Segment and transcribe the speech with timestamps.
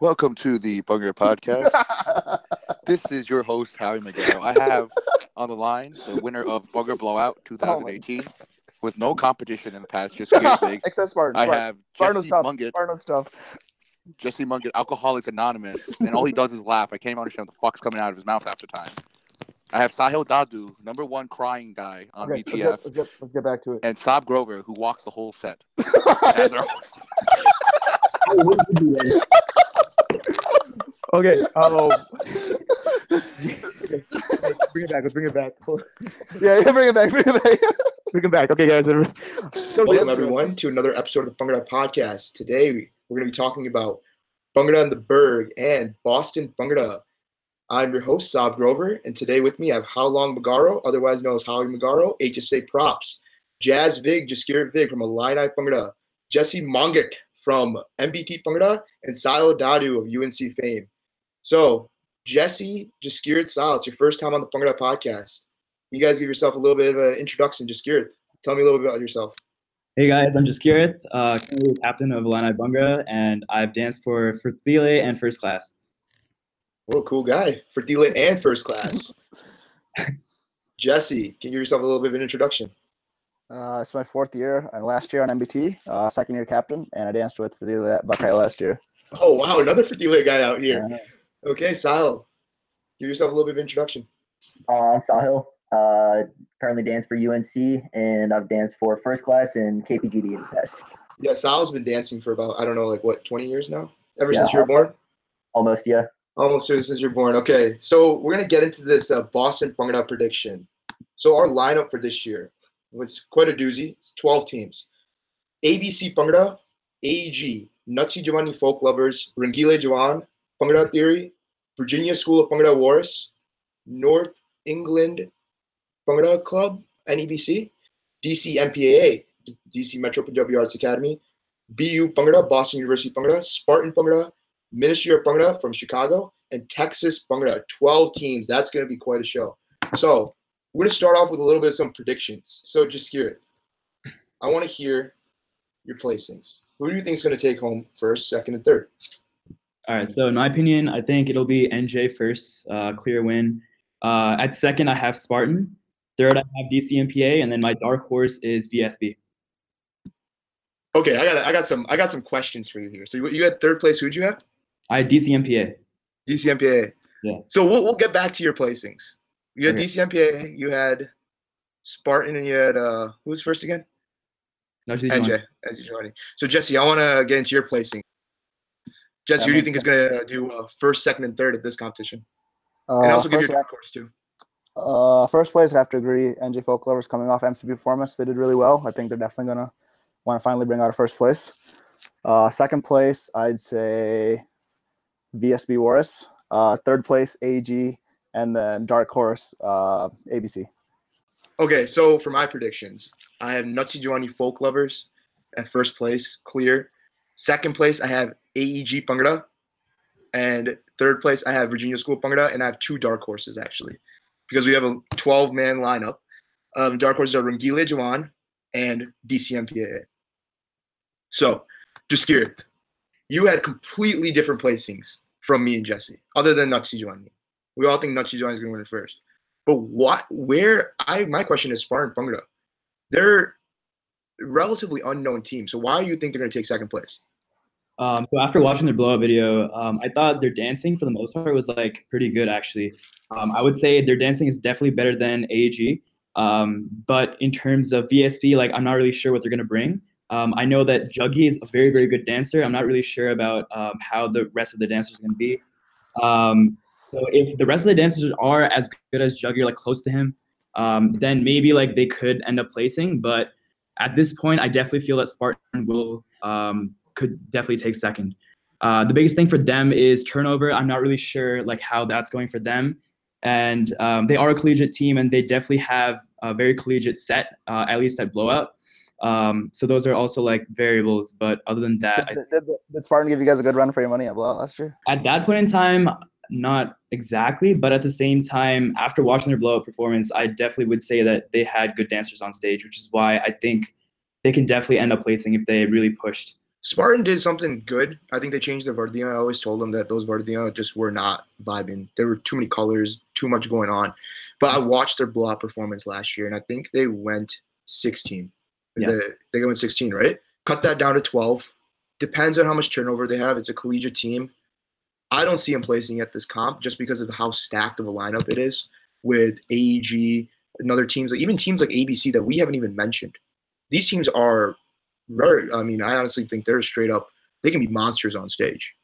[0.00, 1.70] Welcome to the Bhangra Podcast.
[2.86, 4.42] this is your host, Howie Miguel.
[4.42, 4.90] I have
[5.36, 8.22] on the line the winner of Bhangra Blowout 2018
[8.82, 10.80] with no competition in the past, just Scared Big.
[10.84, 11.36] Except Spartan.
[11.40, 11.62] I Spartan.
[11.64, 12.44] have Spartan Jesse stuff.
[12.44, 13.58] Mangat, Spartan stuff.
[14.18, 16.90] Jesse Mangat, Alcoholics Anonymous, and all he does is laugh.
[16.92, 18.90] I can't even understand what the fuck's coming out of his mouth half the time.
[19.72, 23.08] I have Sahil Dadoo, number one crying guy on Okay, let's BTF, get, let's, get,
[23.20, 23.80] let's get back to it.
[23.82, 25.64] and Sahab Grover, who walks the whole set
[26.36, 26.98] as our host.
[31.14, 31.42] Okay.
[31.56, 31.88] Um,
[34.72, 35.02] bring it back.
[35.04, 35.52] Let's bring it back.
[36.40, 37.10] yeah, yeah, bring it back.
[37.10, 37.58] Bring it back.
[38.12, 38.50] bring it back.
[38.50, 38.84] Okay, guys.
[38.84, 42.32] So Welcome everyone to another episode of the Bhangra Podcast.
[42.34, 44.00] Today we- we're going to be talking about
[44.56, 47.00] Bhangra and the Burgh and Boston Bhangra.
[47.70, 51.22] I'm your host Sahab Grover, and today with me I have How Long Magaro, otherwise
[51.22, 53.22] known as Howie Magaro, HSA Props,
[53.60, 55.92] Jazz Vig, Jaskirat Vig from Illini Bhangra,
[56.30, 60.86] Jesse Mangat from MBT Bhangra, and Silo Dadoo of UNC fame.
[61.46, 61.88] So
[62.24, 65.42] Jesse, Jaskirat, Sile, it's your first time on the Bhangra Podcast.
[65.92, 68.08] You guys give yourself a little bit of an introduction, Jaskirat.
[68.42, 69.32] Tell me a little bit about yourself.
[69.94, 74.32] Hey guys, I'm Jaskirat, uh, currently the captain of Illini Bhangra, and I've danced for
[74.32, 75.74] Fertile and First Class.
[76.86, 77.62] Whoa, cool guy.
[77.72, 79.14] For Thielen and first class.
[80.80, 82.72] Jesse, can you give yourself a little bit of an introduction?
[83.48, 87.08] Uh, it's my fourth year, and last year on MBT, uh, second year captain, and
[87.08, 88.80] I danced with the Buckeye last year.
[89.20, 90.88] Oh, wow, another for Thielen guy out here.
[90.92, 90.98] Uh,
[91.46, 92.24] Okay, Sahil,
[92.98, 94.06] give yourself a little bit of introduction.
[94.68, 95.46] Uh, I'm Sahil.
[95.70, 96.24] Uh,
[96.60, 100.82] currently dance for UNC, and I've danced for First Class and KPGD in the past.
[101.20, 103.92] Yeah, Sahil's been dancing for about, I don't know, like what, 20 years now?
[104.20, 104.40] Ever Yeah.
[104.40, 104.92] since you were born?
[105.54, 106.06] Almost, yeah.
[106.36, 107.36] Almost since you're born.
[107.36, 110.66] Okay, so we're going to get into this uh, Boston Bhangra prediction.
[111.14, 112.50] So our lineup for this year
[112.92, 113.92] was quite a doozy.
[113.92, 114.86] It's 12 teams.
[115.64, 116.58] ABC Bhangra,
[117.04, 120.26] AEG, Nachdi Jawani Folk Lovers, Rangile Jawan,
[120.60, 121.32] Bhangra Theory,
[121.76, 123.30] Virginia School of Bhangra Wars,
[123.86, 125.30] North England
[126.08, 127.70] Bhangra Club, NEBC,
[128.24, 129.24] DC MPAA,
[129.74, 131.20] DC Metro Punjabi Arts Academy,
[131.70, 134.30] BU Bhangra, Boston University Bhangra, Spartan Bhangra,
[134.72, 137.62] Ministry of Bhangra from Chicago, and Texas Bhangra.
[137.68, 138.46] 12 teams.
[138.46, 139.56] That's going to be quite a show.
[139.94, 140.34] So
[140.72, 142.60] we're going to start off with a little bit of some predictions.
[142.64, 144.12] So just hear it.
[144.42, 145.14] I want to hear
[145.84, 146.60] your placings.
[146.78, 148.88] Who do you think is going to take home first, second, and third?
[149.88, 153.62] All right, so in my opinion, I think it'll be NJ first, uh, clear win.
[154.02, 155.76] Uh, at second, I have Spartan.
[156.18, 159.16] Third, I have DCMPA, and then my dark horse is VSB.
[160.96, 163.04] Okay, I got I got some I got some questions for you here.
[163.04, 163.98] So you, you had third place.
[163.98, 164.38] Who'd you have?
[164.88, 165.74] I had DCMPA.
[166.28, 166.92] DCMPA.
[167.22, 167.38] Yeah.
[167.48, 169.02] So we'll, we'll get back to your placings.
[169.54, 169.84] You had Okay.
[169.84, 170.58] DCMPA.
[170.58, 171.10] You had
[171.82, 173.84] Spartan, and you had uh who was first again?
[174.86, 175.42] No, NJ.
[175.68, 176.12] NJ Giovanni.
[176.36, 178.02] So Jesse, I want to get into your placing.
[179.26, 181.62] Jesse, who do you think is going to do uh, first, second, and third at
[181.62, 182.24] this competition?
[182.88, 184.08] And uh, also give your dark horse too.
[184.76, 186.34] uh, first place, I have to agree.
[186.34, 188.84] NJ Folk Lovers coming off MCB performance, they did really well.
[188.86, 189.72] I think they're definitely gonna
[190.24, 191.52] want to finally bring out a first place.
[192.24, 194.42] Uh, second place, I'd say
[195.36, 196.26] VSB Warris.
[196.50, 197.98] Uh, third place, AG,
[198.34, 200.64] and then dark horse, uh, ABC.
[201.58, 203.10] Okay, so for my predictions,
[203.40, 205.08] I have Nachdi Jawani Folk Lovers
[205.56, 206.90] at first place, clear.
[207.36, 209.44] Second place, I have AEG Bhangra.
[210.34, 212.52] And third place, I have Virginia School Bhangra.
[212.52, 213.96] And I have two dark horses, actually,
[214.48, 216.16] because we have a 12 man lineup.
[216.76, 218.30] Um, dark horses are Rangile Jawan
[218.74, 220.04] and DCMPAA.
[221.30, 221.64] So,
[222.08, 222.50] curious,
[223.28, 227.30] you had completely different placings from me and Jesse, other than Nachdi Jawani.
[227.76, 229.20] We all think Nachdi Jawani is going to win it first.
[229.64, 230.24] But what?
[230.30, 230.92] Where?
[231.00, 232.40] I my question is Spartan Bhangra.
[233.10, 233.56] They're
[234.40, 235.66] relatively unknown team.
[235.66, 237.20] So why do you think they're going to take second place?
[237.98, 241.32] Um, so after watching their blowout video, um, I thought their dancing for the most
[241.32, 242.92] part was like pretty good actually.
[243.30, 246.02] Um, I would say their dancing is definitely better than AAG.
[246.36, 250.02] Um, but in terms of VSB, like I'm not really sure what they're gonna bring.
[250.28, 252.62] Um, I know that Juggy is a very very good dancer.
[252.62, 255.62] I'm not really sure about um, how the rest of the dancers are gonna be.
[257.12, 260.10] So if the rest of the dancers are as good as Juggy, like close to
[260.10, 260.34] him,
[260.74, 263.20] then maybe like they could end up placing.
[263.22, 263.52] But
[263.98, 266.24] at this point, I definitely feel that Spartan will
[267.16, 268.34] could definitely take second.
[268.80, 270.72] Uh, the biggest thing for them is turnover.
[270.72, 272.98] I'm not really sure like how that's going for them,
[273.42, 277.58] and um, they are a collegiate team, and they definitely have a very collegiate set,
[277.66, 278.74] uh, at least at blowout.
[279.22, 281.32] Um, so those are also like variables.
[281.32, 284.00] But other than that, Did, did, did Spartan give you guys a good run for
[284.00, 284.96] your money at Blowout last year?
[285.08, 286.08] at that point in time,
[286.50, 291.02] not exactly, but at the same time, after watching their blowout performance, I definitely would
[291.02, 293.94] say that they had good dancers on stage, which is why I think
[294.44, 296.56] they can definitely end up placing if they really pushed.
[296.86, 298.16] Spartan did something good.
[298.30, 299.32] I think they changed the Vardia.
[299.32, 302.06] I always told them that those Vardia just were not vibing.
[302.16, 304.14] There were too many colors, too much going on.
[304.60, 308.52] But I watched their blowout performance last year, and I think they went 16.
[308.96, 309.08] Yeah.
[309.08, 309.18] They,
[309.58, 310.38] they went 16, right?
[310.64, 311.74] Cut that down to 12.
[312.20, 313.56] Depends on how much turnover they have.
[313.56, 314.48] It's a collegiate team.
[315.32, 318.12] I don't see them placing at this comp just because of how stacked of a
[318.12, 318.86] lineup it is
[319.24, 320.46] with AEG
[320.78, 323.36] and other teams, like even teams like ABC that we haven't even mentioned.
[323.90, 324.76] These teams are
[325.28, 325.70] very.
[325.72, 327.28] I mean, I honestly think they're straight up.
[327.62, 328.94] They can be monsters on stage.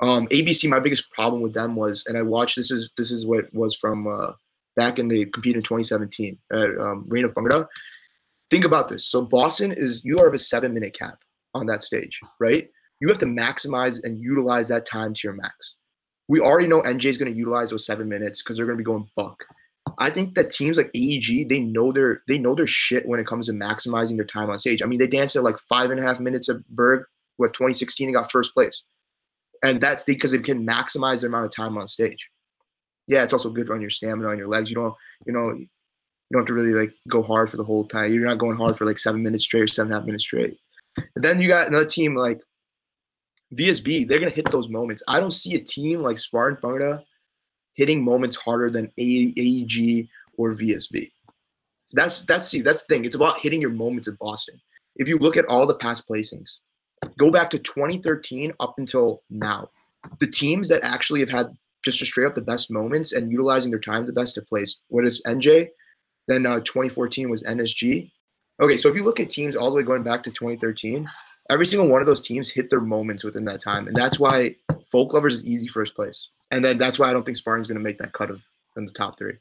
[0.00, 2.56] Um, ABC, my biggest problem with them was, and I watched.
[2.56, 4.32] This is this is what was from uh,
[4.76, 7.66] back in they competed in 2017 at um, Reign of Bhangra.
[8.50, 9.08] Think about this.
[9.08, 11.18] So Boston is you are of a seven minute cap
[11.54, 12.68] on that stage, right?
[13.00, 15.76] You have to maximize and utilize that time to your max.
[16.28, 18.82] We already know NJ is going to utilize those seven minutes because they're going to
[18.82, 19.44] be going buck.
[19.98, 23.26] I think that teams like AEG they know their they know their shit when it
[23.26, 24.82] comes to maximizing their time on stage.
[24.82, 27.04] I mean, they danced at like five and a half minutes at Burgh,
[27.36, 28.82] what 2016 and got first place,
[29.62, 32.28] and that's because they can maximize their amount of time on stage.
[33.08, 34.70] Yeah, it's also good on your stamina on your legs.
[34.70, 34.94] You don't
[35.26, 35.68] you know you
[36.32, 38.12] don't have to really like go hard for the whole time.
[38.12, 40.24] You're not going hard for like seven minutes straight or seven and a half minutes
[40.24, 40.58] straight.
[41.14, 42.40] And then you got another team like
[43.54, 44.08] VSB.
[44.08, 45.02] They're gonna hit those moments.
[45.06, 47.02] I don't see a team like Spartan Bhangra
[47.76, 51.10] hitting moments harder than AEG or VSB.
[51.92, 53.04] That's that's see that's the thing.
[53.04, 54.60] It's about hitting your moments at Boston.
[54.96, 56.56] If you look at all the past placings,
[57.16, 59.68] go back to 2013 up until now,
[60.18, 63.80] the teams that actually have had just straight up the best moments and utilizing their
[63.80, 64.82] time the best to place.
[64.88, 65.68] What is NJ?
[66.26, 68.10] Then uh, 2014 was NSG.
[68.60, 71.06] Okay, so if you look at teams all the way going back to 2013,
[71.50, 74.56] every single one of those teams hit their moments within that time, and that's why
[74.90, 76.30] Folk Lovers is easy first place.
[76.50, 78.42] And then that's why I don't think Spartan's going to make that cut of
[78.76, 79.34] in the top three.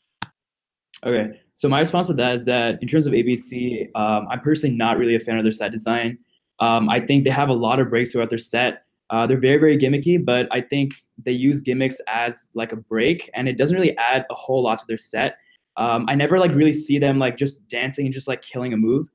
[1.05, 4.75] Okay, so my response to that is that in terms of ABC, um, I'm personally
[4.75, 6.17] not really a fan of their set design.
[6.59, 8.83] Um, I think they have a lot of breaks throughout their set.
[9.09, 10.93] Uh, they're very, very gimmicky, but I think
[11.23, 14.79] they use gimmicks as like a break, and it doesn't really add a whole lot
[14.79, 15.37] to their set.
[15.77, 18.77] Um, I never like really see them like just dancing and just like killing a
[18.77, 19.07] move.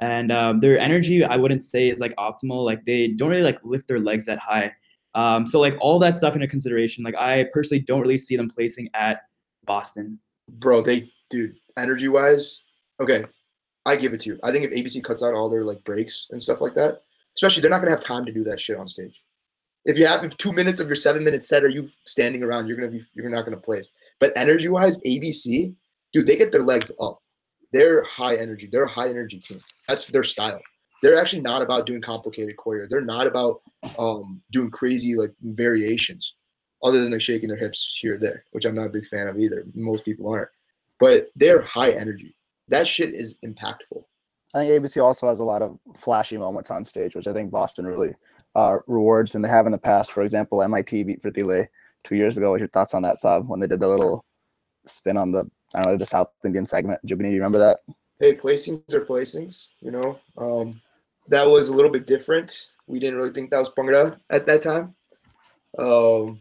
[0.00, 2.64] And um, their energy, I wouldn't say is like optimal.
[2.64, 4.72] Like they don't really like lift their legs that high.
[5.16, 8.48] Um, so like all that stuff into consideration, like I personally don't really see them
[8.48, 9.22] placing at
[9.64, 10.20] Boston.
[10.48, 12.62] Bro, they dude, energy wise,
[13.00, 13.24] okay,
[13.86, 14.38] I give it to you.
[14.44, 17.00] I think if ABC cuts out all their like breaks and stuff like that,
[17.34, 19.22] especially they're not gonna have time to do that shit on stage.
[19.86, 22.68] If you have if two minutes of your seven minute set are you standing around,
[22.68, 23.92] you're gonna be you're not gonna place.
[24.20, 25.74] But energy wise, ABC,
[26.12, 27.22] dude, they get their legs up.
[27.72, 28.68] They're high energy.
[28.70, 29.60] They're a high energy team.
[29.88, 30.60] That's their style.
[31.02, 32.88] They're actually not about doing complicated choreo.
[32.88, 33.60] They're not about
[33.98, 36.34] um, doing crazy like variations,
[36.82, 39.28] other than like shaking their hips here or there, which I'm not a big fan
[39.28, 39.64] of either.
[39.74, 40.48] Most people aren't.
[40.98, 42.34] But they're high energy.
[42.68, 44.04] That shit is impactful.
[44.54, 47.50] I think ABC also has a lot of flashy moments on stage, which I think
[47.50, 48.14] Boston really
[48.54, 50.12] uh, rewards, and they have in the past.
[50.12, 51.66] For example, MIT beat Fritile
[52.04, 52.50] two years ago.
[52.50, 54.24] What's your thoughts on that, Saab, when they did the little
[54.86, 57.00] spin on the I don't know the South Indian segment?
[57.06, 57.80] Jubini, do you remember that?
[58.18, 59.70] Hey, placings are placings.
[59.80, 60.80] You know, um,
[61.28, 62.70] that was a little bit different.
[62.86, 64.94] We didn't really think that was Bhangra at that time.
[65.78, 66.40] Um,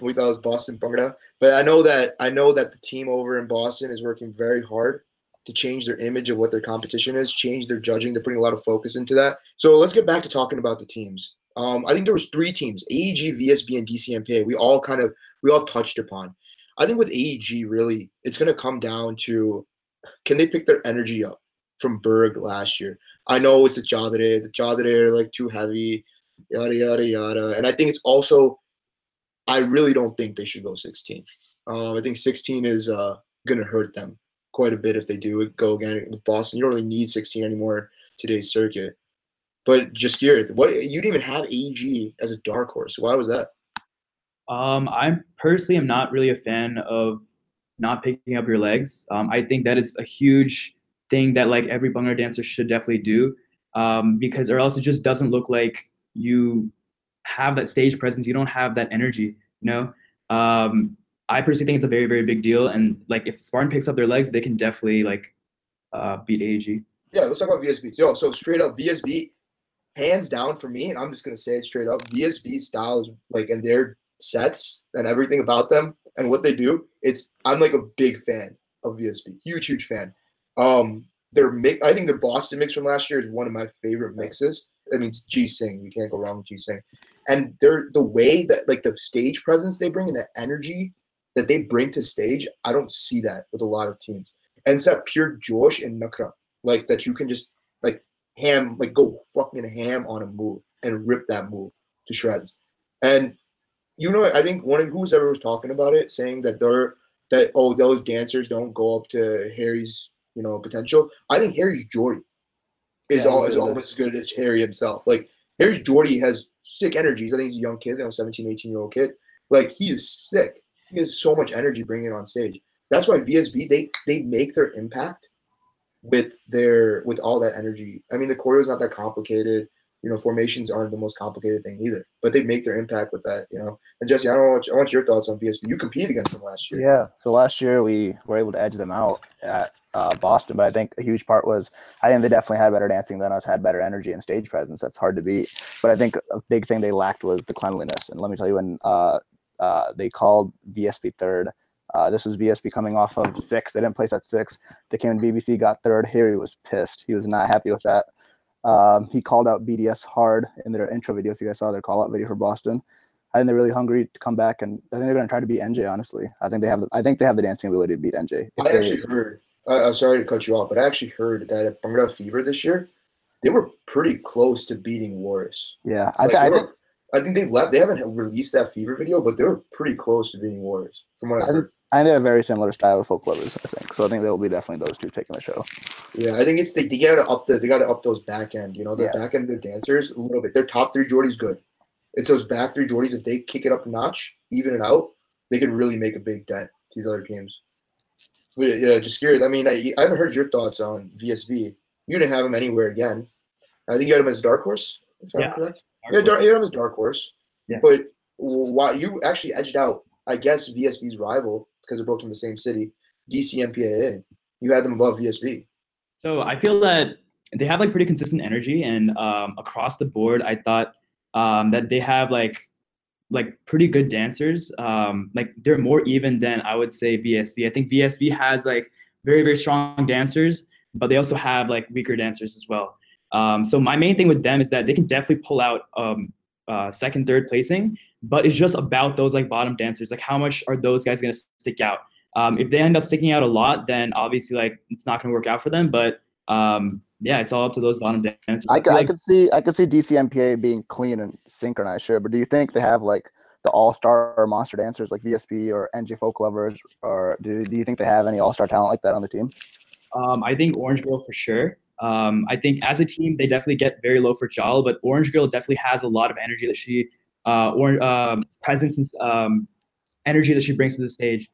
[0.00, 3.08] we thought it was Boston Bhangra, but I know that I know that the team
[3.08, 5.02] over in Boston is working very hard
[5.44, 8.14] to change their image of what their competition is, change their judging.
[8.14, 9.38] They're putting a lot of focus into that.
[9.56, 11.34] So let's get back to talking about the teams.
[11.56, 14.46] Um, I think there was three teams: AEG, VSB, and DCMPA.
[14.46, 15.12] We all kind of
[15.42, 16.34] we all touched upon.
[16.78, 19.66] I think with AEG, really, it's going to come down to
[20.24, 21.40] can they pick their energy up
[21.78, 22.98] from Burgh last year?
[23.28, 24.42] I know it's the Jadre.
[24.42, 26.04] The Jadre are like too heavy,
[26.50, 27.54] yada yada yada.
[27.56, 28.60] And I think it's also,
[29.46, 31.24] I really don't think they should go 16.
[31.66, 33.16] Um, I think 16 is uh,
[33.48, 34.18] to hurt them
[34.52, 36.58] quite a bit if they do go again with Boston.
[36.58, 38.96] You don't really need 16 anymore today's circuit.
[39.66, 42.96] But just here, what you didn't even have AG as a dark horse.
[42.98, 43.48] Why was that?
[44.48, 47.20] Um, I personally am not really a fan of
[47.78, 49.06] not picking up your legs.
[49.10, 50.76] Um, I think that is a huge
[51.10, 53.34] thing that like every Bhangra dancer should definitely do,
[53.74, 56.70] um, because or else it just doesn't look like you
[57.24, 58.26] have that stage presence.
[58.26, 59.36] You don't have that energy.
[59.60, 59.94] You know.
[60.30, 60.96] Um,
[61.28, 63.96] I personally think it's a very very big deal, and like if Spartan picks up
[63.96, 65.34] their legs, they can definitely like
[65.92, 66.82] uh, beat AEG.
[67.12, 67.96] Yeah, let's talk about VSB.
[67.96, 69.30] Yo, so straight up VSB,
[69.96, 72.02] hands down for me, and I'm just gonna say it straight up.
[72.08, 76.86] VSB style is like, and their sets and everything about them and what they do.
[77.02, 80.12] It's I'm like a big fan of VSB, huge huge fan.
[80.56, 83.66] Um, their mix, I think their Boston mix from last year is one of my
[83.82, 84.70] favorite mixes.
[84.92, 85.80] I mean, G Sing.
[85.82, 86.80] You can't go wrong with G Sing.
[87.28, 90.92] And they're the way that like the stage presence they bring and the energy
[91.34, 92.46] that they bring to stage.
[92.64, 94.34] I don't see that with a lot of teams.
[94.66, 96.30] And it's that pure Josh and Nakra,
[96.62, 97.50] like that you can just
[97.82, 98.02] like
[98.36, 100.60] ham, like go fucking ham on a move.
[100.82, 101.72] and rip that move
[102.06, 102.58] to shreds.
[103.02, 103.34] And
[103.96, 106.94] you know, I think one of whoever was talking about it, saying that they're
[107.30, 111.08] that oh those dancers don't go up to Harry's you know potential.
[111.30, 112.22] I think Harry's Jordy
[113.10, 115.02] is Yeah, all is almost as good as Harry himself.
[115.06, 117.32] Like Harry's Jordy has sick energies.
[117.32, 119.10] I think he's a young kid, you know, 17, 18 year old kid.
[119.50, 120.62] Like he is sick.
[120.90, 122.60] He has so much energy bringing on stage.
[122.90, 125.28] That's why VSB they they make their impact
[126.02, 128.02] with their with all that energy.
[128.12, 129.68] I mean, the choreo is not that complicated.
[130.02, 133.22] You know, formations aren't the most complicated thing either, but they make their impact with
[133.22, 133.46] that.
[133.50, 135.66] You know, and Jesse, I don't want I want your thoughts on VSB.
[135.66, 136.80] You competed against them last year.
[136.80, 137.06] Yeah.
[137.16, 140.70] So last year we were able to edge them out at uh, Boston, but I
[140.70, 141.70] think a huge part was
[142.02, 144.80] I think they definitely had better dancing than us, had better energy and stage presence.
[144.80, 145.48] That's hard to beat.
[145.80, 148.08] But I think a big thing they lacked was the cleanliness.
[148.08, 149.20] And let me tell you, when uh,
[149.60, 151.50] uh, they called VSB third,
[151.94, 153.72] uh, this was VSB coming off of six.
[153.72, 154.58] They didn't place at six.
[154.90, 156.06] They came in BBC, got third.
[156.06, 157.04] Harry was pissed.
[157.06, 158.06] He was not happy with that.
[158.64, 161.32] Um, he called out BDS hard in their intro video.
[161.32, 162.82] If you guys saw their call out video for Boston,
[163.32, 165.40] I think they're really hungry to come back, and I think they're going to try
[165.40, 165.90] to beat NJ.
[165.90, 168.14] Honestly, I think they have the I think they have the dancing ability to beat
[168.14, 168.48] NJ.
[168.58, 169.40] I they- actually heard.
[169.68, 172.42] Uh, I'm sorry to cut you off, but I actually heard that at Bhangra Fever
[172.42, 172.90] this year,
[173.42, 175.72] they were pretty close to beating Warris.
[175.84, 176.70] yeah, I, Like, th- I think
[177.14, 177.72] I think they've left.
[177.72, 181.30] They haven't released that Fever video, but they were pretty close to beating Warriors, from
[181.30, 181.70] what I I heard.
[181.92, 183.56] I think they have a very similar style of folk lovers.
[183.64, 184.04] I think so.
[184.04, 185.64] I think they will be definitely those two taking the show.
[186.14, 188.76] Yeah, I think it's they, they gotta up the they gotta up those back end.
[188.76, 189.12] You know, the Yeah.
[189.12, 190.54] back end of their dancers a little bit.
[190.54, 191.58] Their top three Jordy's good.
[192.14, 193.14] It's those back three Jordy's.
[193.14, 195.10] If they kick it up a notch, even it out,
[195.52, 197.60] they could really make a big dent to these other teams.
[198.56, 199.42] Yeah, yeah, just curious.
[199.42, 201.74] I mean, I, I haven't heard your thoughts on VSB.
[202.06, 203.26] You didn't have him anywhere again.
[203.88, 205.00] I think you had him as dark horse.
[205.20, 205.52] If I'm Yeah.
[205.52, 205.82] correct.
[206.12, 207.32] Yeah, dark, you had him as dark horse.
[207.68, 207.78] Yeah.
[207.82, 208.02] But
[208.36, 210.04] why you actually edged out?
[210.26, 212.92] I guess VSB's rival because they're both from the same city,
[213.30, 214.22] DCMPAA.
[214.60, 215.66] You had them above VSB.
[216.18, 217.16] So I feel that
[217.56, 220.94] they have like pretty consistent energy, and um, across the board, I thought
[221.34, 222.60] um, that they have like
[223.34, 224.72] like pretty good dancers.
[224.78, 227.66] Um, like they're more even than I would say VSB.
[227.66, 228.90] I think VSB has like
[229.24, 232.96] very very strong dancers, but they also have like weaker dancers as well.
[233.32, 236.32] Um, so my main thing with them is that they can definitely pull out um,
[236.68, 240.10] uh, second, third placing, but it's just about those like bottom dancers.
[240.10, 241.98] Like how much are those guys gonna stick out?
[242.36, 245.34] Um, if they end up sticking out a lot, then obviously like it's not gonna
[245.34, 245.90] work out for them.
[245.90, 248.66] But um, yeah, it's all up to those bottom dancers.
[248.68, 252.04] I, feel could, I like- could see I could see DCMPA being clean and synchronized,
[252.04, 252.20] sure.
[252.20, 253.30] But do you think they have like
[253.64, 257.84] the all star monster dancers like VSB or NJ Folk Lovers, or do, do you
[257.84, 259.50] think they have any all star talent like that on the team?
[260.14, 261.78] Um, I think Orange Girl for sure.
[262.00, 265.32] Um, I think as a team, they definitely get very low for Jal, but Orange
[265.32, 267.08] Girl definitely has a lot of energy that she,
[267.46, 269.68] uh, or um, presence and um,
[270.26, 271.48] energy that she brings to the stage.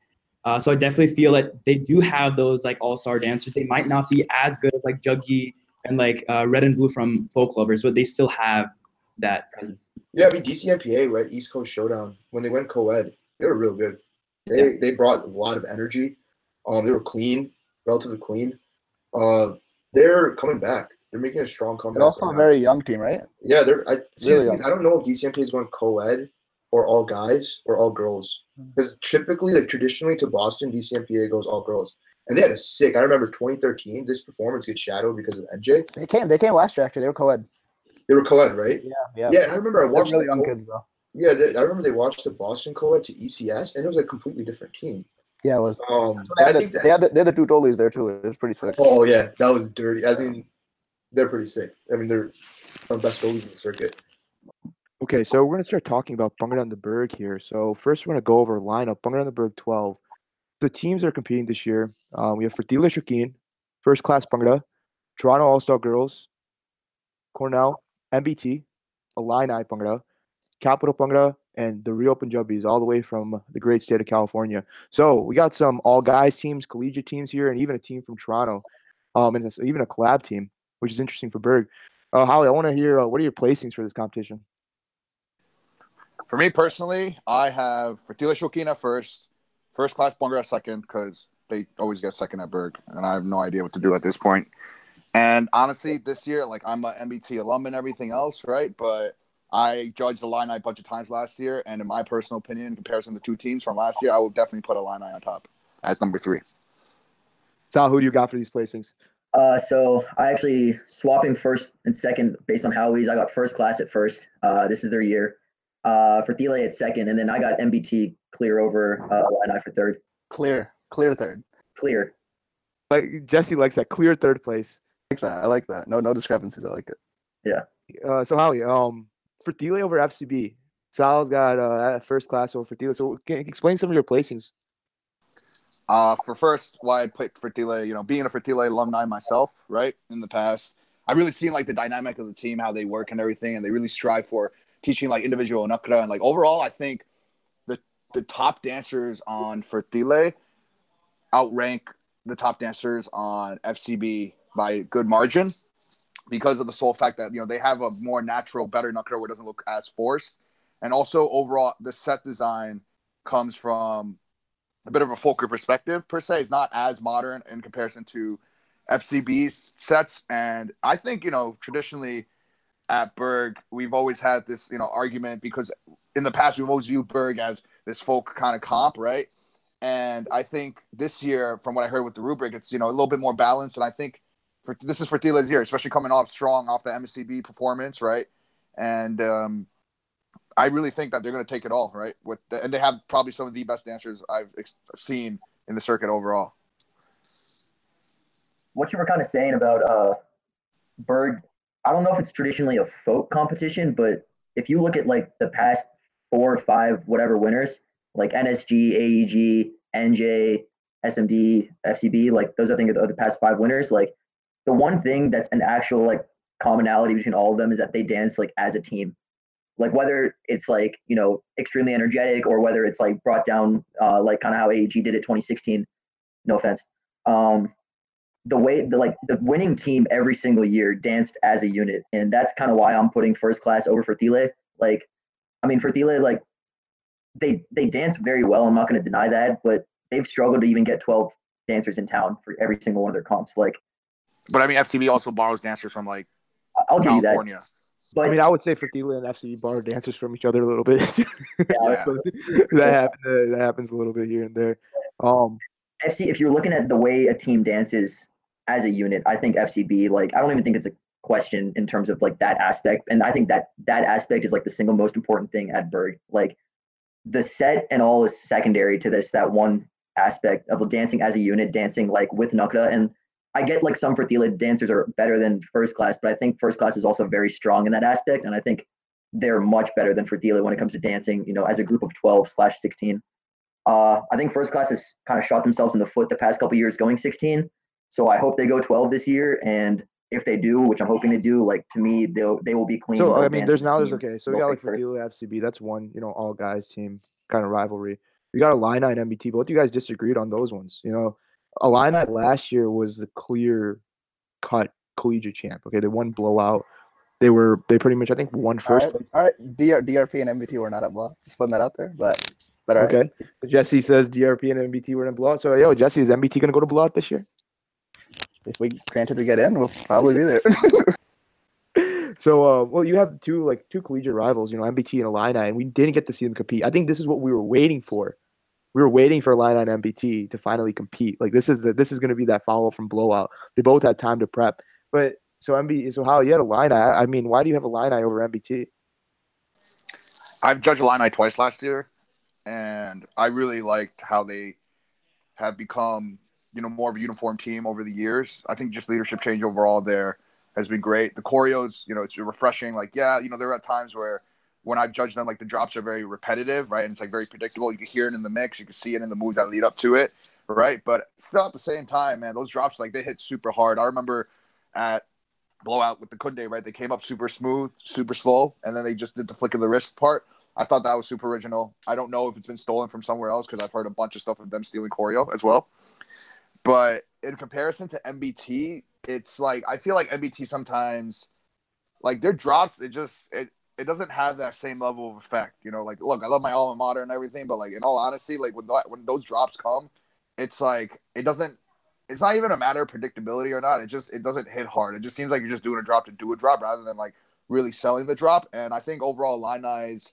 [0.45, 3.53] Uh, so I definitely feel that they do have those like all star dancers.
[3.53, 5.55] They might not be as good as like Juggy
[5.85, 8.71] and like uh, Red and Blue from Folk Lovers, but they still have
[9.19, 9.93] that presence.
[10.15, 11.31] Yeah, I mean DCMPA, right?
[11.31, 12.17] East Coast Showdown.
[12.31, 13.99] When they went co-ed, they were real good.
[14.47, 16.17] They they brought a lot of energy.
[16.67, 17.51] Um, they were clean,
[17.87, 18.59] relatively clean.
[19.15, 19.53] Uh,
[19.93, 20.89] they're coming back.
[21.11, 21.99] They're making a strong comeback.
[21.99, 22.39] They're also right a now.
[22.39, 23.21] very young team, right?
[23.43, 23.63] yeah.
[23.63, 24.33] They're I see.
[24.33, 26.31] Really the I don't know if DCMPA is going co-ed
[26.73, 28.65] or all guys or all girls Hmm.
[28.77, 31.95] because typically, like traditionally, to Boston, DCMPA goes all girls.
[32.29, 32.97] And they had a sick.
[32.97, 34.05] I remember 2013.
[34.05, 35.93] This performance gets shadowed because of NJ.
[35.95, 37.03] They came they came last year actually.
[37.03, 37.45] They were co-ed.
[38.09, 38.81] They were co-ed, right?
[38.85, 39.31] Yeah, yeah.
[39.33, 40.85] Yeah, and I remember I They're watched really the young kids though.
[41.15, 44.05] Yeah, they, I remember they watched the Boston co-ed to ECS, and it was a
[44.05, 45.05] completely different team.
[45.43, 45.81] Yeah, it was.
[45.89, 47.77] Um, They I had, the, think that, they had the, they had the two goalies
[47.79, 48.09] there too.
[48.11, 48.75] It was pretty sick.
[48.79, 50.05] oh yeah, that was dirty.
[50.07, 50.47] I think
[51.13, 51.75] they're pretty sick.
[51.93, 52.31] I mean, they're
[52.87, 53.97] some of the best goalies in the circuit.
[55.03, 57.39] Okay, so we're gonna start talking about Bhangra on the Burgh here.
[57.39, 59.01] So first, we're gonna go over lineup.
[59.01, 59.97] Bhangra on the Burgh 12.
[60.61, 63.35] The teams are competing this year, um, we have for Fertila Shakin,
[63.81, 64.63] First Class Bhangra,
[65.19, 66.29] Toronto All Star Girls,
[67.33, 68.63] Cornell, MBT,
[69.17, 70.03] Illini Bhangra,
[70.61, 74.63] Capital Bhangra, and the Rio Punjabis, all the way from the great state of California.
[74.91, 78.19] So we got some all guys teams, collegiate teams here, and even a team from
[78.19, 78.63] Toronto,
[79.15, 81.69] um, and even a collab team, which is interesting for Burgh.
[82.13, 84.41] Uh, Howie, I want to hear uh, what are your placings for this competition?
[86.31, 89.27] For me personally, I have Fertila Shokina first,
[89.73, 93.41] first class Bhangra second because they always get second at Burgh, and I have no
[93.41, 94.49] idea what to do at this point.
[95.13, 98.73] And honestly, this year, like I'm an MBT alum and everything else, right?
[98.77, 99.17] But
[99.53, 102.69] I judged the line a bunch of times last year, and in my personal opinion,
[102.69, 105.03] in comparison to the two teams from last year, I would definitely put a line
[105.03, 105.49] on top
[105.83, 106.39] as number three.
[107.71, 108.93] Sal, who do you got for these placings?
[109.35, 113.09] Uh, so I actually swapping first and second based on Howie's.
[113.09, 114.29] I got first class at first.
[114.45, 115.39] Uh, this is their year.
[115.83, 119.71] Uh, for Thiele at second, and then I got MBT clear over uh, Illini for
[119.71, 119.99] third.
[120.29, 121.43] Clear, clear third.
[121.77, 122.15] Clear.
[122.91, 124.81] Like Jesse likes that clear third place.
[125.11, 125.45] I like that.
[125.45, 125.89] I like that.
[125.89, 126.65] No, no discrepancies.
[126.65, 126.99] I like it.
[127.45, 127.63] Yeah.
[128.07, 129.07] Uh, so Howie, um,
[129.45, 130.57] for Thiele over FCB.
[130.93, 132.95] Sal's got uh, first class over Thiele.
[132.97, 134.51] So can you explain some of your placings?
[135.89, 139.95] Uh, for first, why I picked Fertile, you know, being a Fertile alumni myself, right,
[140.09, 140.77] in the past,
[141.09, 143.65] I really seen like the dynamic of the team, how they work and everything, and
[143.65, 146.01] they really strive for teaching like individual nakra.
[146.01, 147.05] And like overall, I think
[147.67, 147.79] the
[148.15, 150.33] the top dancers on Fertile
[151.35, 151.91] outrank
[152.27, 155.53] the top dancers on FCB by good margin
[156.29, 159.19] because of the sole fact that you know they have a more natural, better nakra
[159.19, 160.39] where it doesn't look as forced,
[160.83, 162.81] and also overall the set design
[163.25, 164.19] comes from
[164.87, 166.41] a bit of a folker perspective per se.
[166.41, 168.39] It's not as modern in comparison to
[168.91, 172.27] FCB's sets, and I think you know traditionally
[172.91, 175.73] at Burgh we've always had this you know argument because
[176.15, 179.29] in the past we've always viewed Burgh as this folk kind of comp, right?
[179.81, 182.89] And I think this year, from what I heard with the rubric, it's you know
[182.89, 184.21] a little bit more balanced, and I think
[184.65, 188.27] for this is for Thiele's year, especially coming off strong off the MCB performance, right?
[188.77, 189.67] And um,
[190.57, 192.15] I really think that they're going to take it all, right?
[192.25, 195.75] With the, and they have probably some of the best dancers I've ex- seen in
[195.75, 196.55] the circuit overall.
[198.75, 200.15] What you were kind of saying about uh,
[200.99, 201.43] Burgh,
[201.85, 204.23] I don't know if it's traditionally a folk competition, but
[204.57, 205.87] if you look at like the past
[206.31, 207.81] four or five whatever winners,
[208.15, 210.65] like NSG, AEG, NJ,
[211.05, 213.91] SMD, FCB, like those I think are the past five winners.
[213.91, 214.15] Like
[214.67, 216.25] the one thing that's an actual like
[216.61, 219.17] commonality between all of them is that they dance like as a team
[219.81, 224.23] like whether it's like you know extremely energetic or whether it's like brought down uh,
[224.23, 225.85] like kind of how AEG did it 2016
[226.45, 226.85] no offense
[227.27, 227.73] um
[228.47, 232.33] the way the like the winning team every single year danced as a unit and
[232.33, 234.49] that's kind of why I'm putting first class over for Fertile
[234.81, 235.07] like
[235.63, 236.41] I mean for Fertile like
[237.39, 240.67] they they dance very well I'm not going to deny that but they've struggled to
[240.67, 241.33] even get 12
[241.69, 243.77] dancers in town for every single one of their comps like
[244.53, 246.27] But I mean, FCB also borrows dancers from like
[246.89, 247.61] I'll give you that California.
[248.15, 250.67] but I mean, I would say Fertile and FCB borrow dancers from each other a
[250.67, 251.01] little bit.
[251.59, 252.05] Yeah.
[252.73, 253.51] that happens.
[253.51, 254.79] that happens a little bit here and there.
[255.21, 255.59] Um,
[256.05, 258.29] FC, if you're looking at the way a team dances
[258.67, 261.87] as a unit, I think FCB, like, I don't even think it's a question in
[261.87, 263.09] terms of like that aspect.
[263.11, 266.19] And I think that that aspect is like the single most important thing at Burgh.
[266.31, 266.57] Like,
[267.25, 269.87] the set and all is secondary to this, that one
[270.17, 272.93] aspect of dancing as a unit, dancing like with Nukta.
[272.93, 273.11] And
[273.55, 276.59] I get like some for Fertile dancers are better than first class, but I think
[276.59, 278.45] first class is also very strong in that aspect.
[278.45, 278.87] And I think
[279.33, 281.85] they're much better than for Fertile when it comes to dancing, you know, as a
[281.85, 283.21] group of 12 slash 16.
[283.87, 286.61] Uh, I think first class has kind of shot themselves in the foot the past
[286.61, 287.69] couple years going 16.
[288.11, 289.61] So I hope they go 12 this year.
[289.65, 292.87] And if they do, which I'm hoping they do, like to me, they'll they will
[292.87, 293.19] be clean.
[293.19, 294.39] so I mean, there's now there's okay.
[294.39, 294.81] So we got like.
[294.81, 295.61] Fertile FCB.
[295.61, 297.19] That's one, you know, all guys team
[297.51, 298.19] kind of rivalry.
[298.53, 299.53] We got Illini and MBT.
[299.53, 301.01] Both you guys disagreed on those ones.
[301.05, 301.37] You know,
[301.81, 304.01] a Illini last year was the clear
[304.63, 305.83] cut collegiate champ.
[305.87, 306.85] Okay, they won blowout.
[307.41, 309.07] They were they pretty much I think won All first.
[309.07, 309.77] right, all right.
[309.77, 311.35] DR, DRP and MBT were not at block.
[311.45, 312.53] Just putting that out there, but
[312.87, 313.15] but all right.
[313.15, 313.31] Okay.
[313.67, 315.63] Jesse says DRP and MBT were in blowout.
[315.63, 317.45] So yo, Jesse, is MBT gonna go to blowout this year?
[318.67, 320.61] If we granted we get in, we'll probably be there.
[322.41, 325.69] So, uh, well, you have two like two collegiate rivals, you know, MBT and Illini,
[325.69, 326.83] and we didn't get to see them compete.
[326.83, 328.35] I think this is what we were waiting for.
[328.95, 331.39] We were waiting for Illini and MBT to finally compete.
[331.39, 333.51] Like this is the this is going to be that follow from blowout.
[333.77, 334.81] They both had time to prep,
[335.13, 336.95] but so MB, so how you had Illini?
[336.95, 338.87] I I mean, why do you have Illini over MBT?
[340.63, 342.09] I've judged Illini twice last year,
[342.67, 344.77] and I really liked how they
[345.55, 346.39] have become,
[346.73, 348.63] you know, more of a uniform team over the years.
[348.67, 350.39] I think just leadership change overall there
[350.77, 351.37] has been great.
[351.37, 352.95] The choreos, you know, it's refreshing.
[352.95, 354.43] Like, yeah, you know, there are times where
[354.83, 357.05] when I've judged them, like the drops are very repetitive, right?
[357.05, 357.93] And it's like very predictable.
[357.93, 359.69] You can hear it in the mix, you can see it in the moves that
[359.69, 360.33] lead up to it,
[360.69, 361.03] right?
[361.05, 363.99] But still at the same time, man, those drops like they hit super hard.
[363.99, 364.49] I remember
[364.95, 365.25] at
[365.85, 366.85] blowout with the Kunde, right?
[366.85, 369.81] They came up super smooth, super slow, and then they just did the flick of
[369.81, 370.47] the wrist part.
[370.77, 371.95] I thought that was super original.
[372.07, 374.37] I don't know if it's been stolen from somewhere else because I've heard a bunch
[374.37, 375.89] of stuff of them stealing choreo as well.
[376.85, 381.49] But in comparison to MBT, it's like I feel like MBT sometimes,
[382.23, 385.75] like their drops, it just it it doesn't have that same level of effect.
[385.83, 388.17] You know, like look, I love my alma mater and everything, but like in all
[388.19, 390.11] honesty, like when that, when those drops come,
[390.57, 391.77] it's like it doesn't.
[392.31, 394.01] It's not even a matter of predictability or not.
[394.01, 395.17] It just it doesn't hit hard.
[395.17, 397.17] It just seems like you're just doing a drop to do a drop rather than
[397.17, 397.35] like
[397.69, 398.69] really selling the drop.
[398.73, 400.33] And I think overall, Lineye's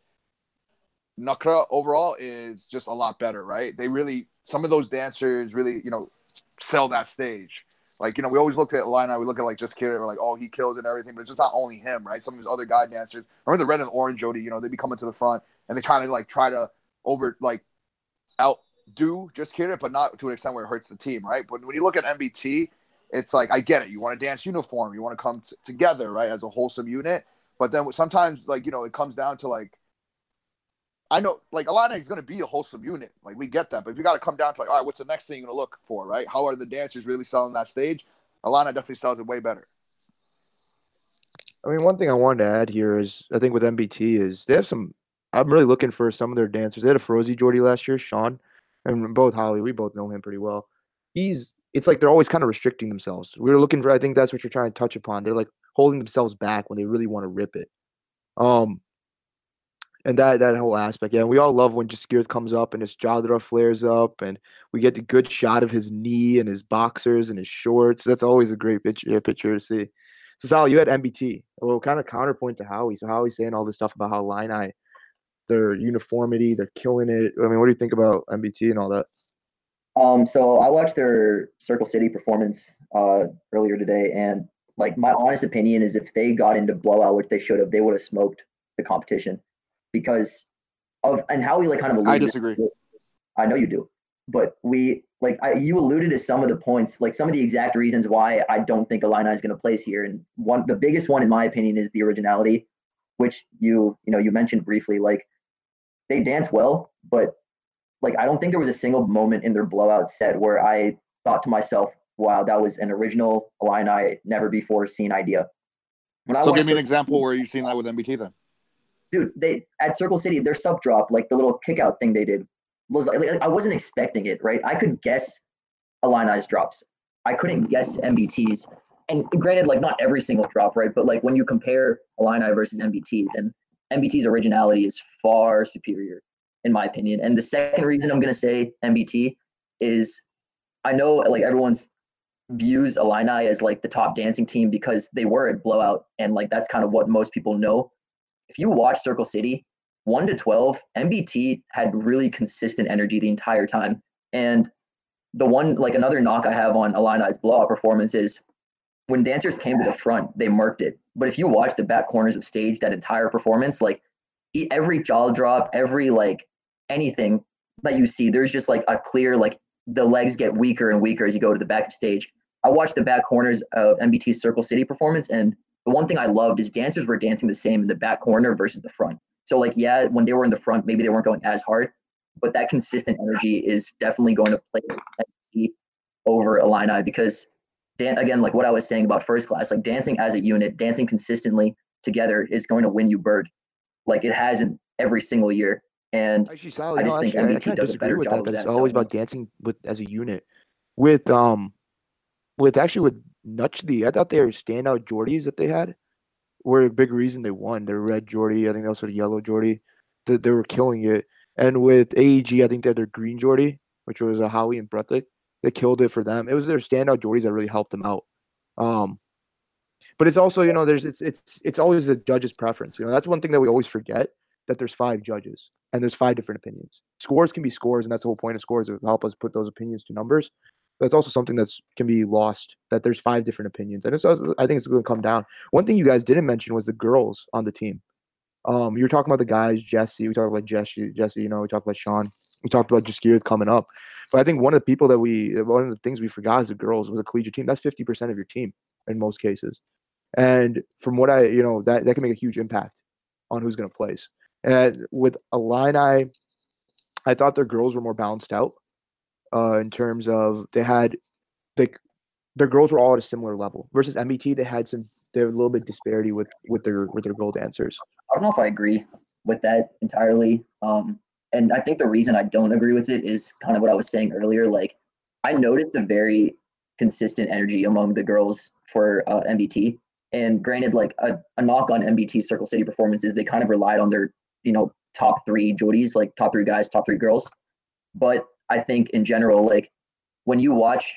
[1.19, 3.75] Nakra overall is just a lot better, right?
[3.75, 6.11] They really some of those dancers really, you know,
[6.59, 7.65] sell that stage.
[7.99, 9.87] Like, you know, we always look at line Illini, we look at like just Kid,
[9.87, 12.21] we're like, oh, he kills and everything, but it's just not only him, right?
[12.21, 13.25] Some of his other guy dancers.
[13.45, 15.75] Remember the red and orange Jody, you know, they'd be coming to the front and
[15.77, 16.69] they try to like try to
[17.03, 17.63] over like
[18.89, 21.45] outdo just Kid, but not to an extent where it hurts the team, right?
[21.47, 22.69] But when you look at MBT,
[23.11, 23.89] it's like I get it.
[23.89, 26.87] You want to dance uniform, you want to come t- together, right, as a wholesome
[26.87, 27.25] unit.
[27.59, 29.77] But then sometimes, like you know, it comes down to like,
[31.09, 33.83] I know like Illini is going to be a wholesome unit, like we get that.
[33.85, 35.39] But if you got to come down to like, all right, what's the next thing
[35.39, 36.27] you're going to look for, right?
[36.31, 38.05] How are the dancers really selling that stage?
[38.45, 39.63] Illini definitely sells it way better.
[41.65, 44.45] I mean, one thing I wanted to add here is I think with MBT is
[44.45, 44.93] they have some.
[45.33, 46.83] I'm really looking for some of their dancers.
[46.83, 48.39] They had a Frozy Jordy last year, Sean,
[48.87, 49.61] and both Holly.
[49.61, 50.67] We both know him pretty well.
[51.13, 51.53] He's.
[51.73, 53.31] It's like they're always kind of restricting themselves.
[53.37, 53.91] We were looking for.
[53.91, 55.23] I think that's what you're trying to touch upon.
[55.23, 57.69] They're like holding themselves back when they really want to rip it.
[58.37, 58.81] Um.
[60.05, 62.95] And that that whole aspect, yeah, we all love when Jaskier comes up and his
[62.95, 64.39] Jadra flares up, and
[64.71, 68.05] we get the good shot of his knee and his boxers and his shorts.
[68.05, 69.89] That's always a great picture picture to see.
[70.39, 71.43] So Sal, you had MBT.
[71.61, 72.95] Well, kind of counterpoint to Howie.
[72.95, 74.71] So Howie's saying all this stuff about how Illini,
[75.47, 77.33] their uniformity, they're killing it.
[77.39, 79.05] I mean, what do you think about MBT and all that?
[79.95, 85.43] Um, so I watched their Circle City performance uh, earlier today, and like my honest
[85.43, 88.45] opinion is, if they got into blowout, which they should have, they would have smoked
[88.77, 89.41] the competition
[89.91, 90.45] because
[91.03, 92.07] of and Howie like kind of.
[92.07, 92.55] I disagree.
[93.37, 93.89] I know you do,
[94.27, 97.41] but we like I, you alluded to some of the points, like some of the
[97.41, 100.03] exact reasons why I don't think Illini is going to place here.
[100.03, 102.67] And one, the biggest one, in my opinion, is the originality,
[103.17, 104.99] which you you know you mentioned briefly.
[104.99, 105.27] Like
[106.09, 107.35] they dance well, but
[108.01, 110.97] like I don't think there was a single moment in their blowout set where I
[111.23, 115.47] thought to myself, "Wow, that was an original Illini never before seen idea."
[116.25, 118.33] When so, give me an example where you've seen that with MBT then.
[119.11, 122.25] Dude, they at Circle City, their sub drop, like the little kick out thing they
[122.25, 122.45] did,
[122.89, 124.59] was like, I wasn't expecting it, right?
[124.65, 125.45] I could guess
[126.03, 126.83] Illini's drops.
[127.25, 128.67] I couldn't guess MBT's.
[129.09, 130.93] And granted, like not every single drop, right?
[130.93, 133.53] But like when you compare Illini versus MBT, then
[133.93, 136.21] MBT's originality is far superior,
[136.63, 137.21] in my opinion.
[137.21, 139.37] And the second reason I'm gonna say MBT
[139.79, 140.23] is
[140.83, 141.89] I know like everyone's
[142.51, 146.49] views Illini as like the top dancing team because they were at blowout, and like
[146.49, 147.91] that's kind of what most people know.
[148.49, 149.65] If you watch Circle City,
[150.05, 154.01] 1 to 12, MBT had really consistent energy the entire time.
[154.31, 154.69] And
[155.33, 158.41] the one, like another knock I have on Illini's blowout performance is
[159.07, 160.99] when dancers came to the front, they marked it.
[161.15, 164.01] But if you watch the back corners of stage, that entire performance, like
[164.71, 166.47] every jaw drop, every like
[166.89, 167.43] anything
[167.83, 171.25] that you see, there's just like a clear, like the legs get weaker and weaker
[171.25, 172.31] as you go to the back of stage.
[172.63, 176.25] I watched the back corners of MBT's Circle City performance, and the one thing I
[176.25, 179.19] loved is dancers were dancing the same in the back corner versus the front.
[179.45, 181.91] So like yeah, when they were in the front, maybe they weren't going as hard,
[182.41, 185.71] but that consistent energy is definitely going to play
[186.25, 187.47] over Illini because
[187.97, 190.77] Dan again, like what I was saying about first class, like dancing as a unit,
[190.77, 193.47] dancing consistently together is going to win you Burgh,
[194.05, 195.83] Like it has in every single year.
[196.13, 198.53] And actually, Sally, I just no, think actually, MBT does a better job that, of
[198.53, 198.67] that.
[198.67, 200.45] It's always about dancing with as a unit.
[200.95, 201.73] With um
[202.57, 205.95] with actually with Nutchley, I thought they were standout Jordies that they had
[206.63, 207.85] were a big reason they won.
[207.85, 209.81] Their red Jordy, I think also the yellow Jordy.
[210.25, 211.25] They, they were killing it.
[211.55, 214.89] And with AEG, I think they had their green Jordy, which was a Howie and
[214.89, 215.23] Brethwick.
[215.67, 216.47] They killed it for them.
[216.47, 218.23] It was their standout Jordys that really helped them out.
[218.77, 219.19] Um,
[220.17, 222.97] but it's also, you know, there's it's it's it's always the judge's preference.
[222.97, 224.29] You know, that's one thing that we always forget
[224.69, 227.01] that there's five judges and there's five different opinions.
[227.19, 229.53] Scores can be scores, and that's the whole point of scores to help us put
[229.53, 230.49] those opinions to numbers
[230.99, 234.65] that's also something that's can be lost that there's five different opinions and it's i
[234.65, 237.45] think it's going to come down one thing you guys didn't mention was the girls
[237.53, 238.01] on the team
[238.67, 240.27] um you were talking about the guys jesse.
[240.27, 242.29] We talked about jesse jesse you know we talked about sean.
[242.63, 243.87] We talked about Jaskier coming up.
[244.31, 246.63] But i think one of the people that we one of the things we forgot
[246.63, 247.65] is the girls with a collegiate team.
[247.65, 248.73] That's 50% of your team
[249.07, 249.79] in most cases.
[250.37, 253.01] And from what i you know that that can make a huge impact
[253.49, 254.27] on who's going to place.
[254.63, 256.29] And with Illini,
[257.25, 258.73] I thought their girls were more balanced out
[259.53, 261.15] uh, in terms of they had
[261.77, 261.99] like
[262.57, 264.55] their girls were all at a similar level versus MBT.
[264.55, 267.51] They had some they had a little bit disparity with with their with their girl
[267.51, 267.97] dancers.
[268.31, 269.03] I don't know if I agree
[269.45, 270.63] with that entirely.
[270.81, 271.19] Um,
[271.53, 273.93] and I think the reason I don't agree with it is kind of what I
[273.93, 274.67] was saying earlier.
[274.67, 274.95] Like
[275.43, 276.55] I noticed a very
[276.97, 279.99] consistent energy among the girls for uh, MBT.
[280.33, 283.99] And granted, like a, a knock on MBT Circle City performances, they kind of relied
[283.99, 287.49] on their, you know, top three Jodies, like top three guys, top three girls.
[288.13, 289.89] But I think in general, like
[290.43, 291.13] when you watch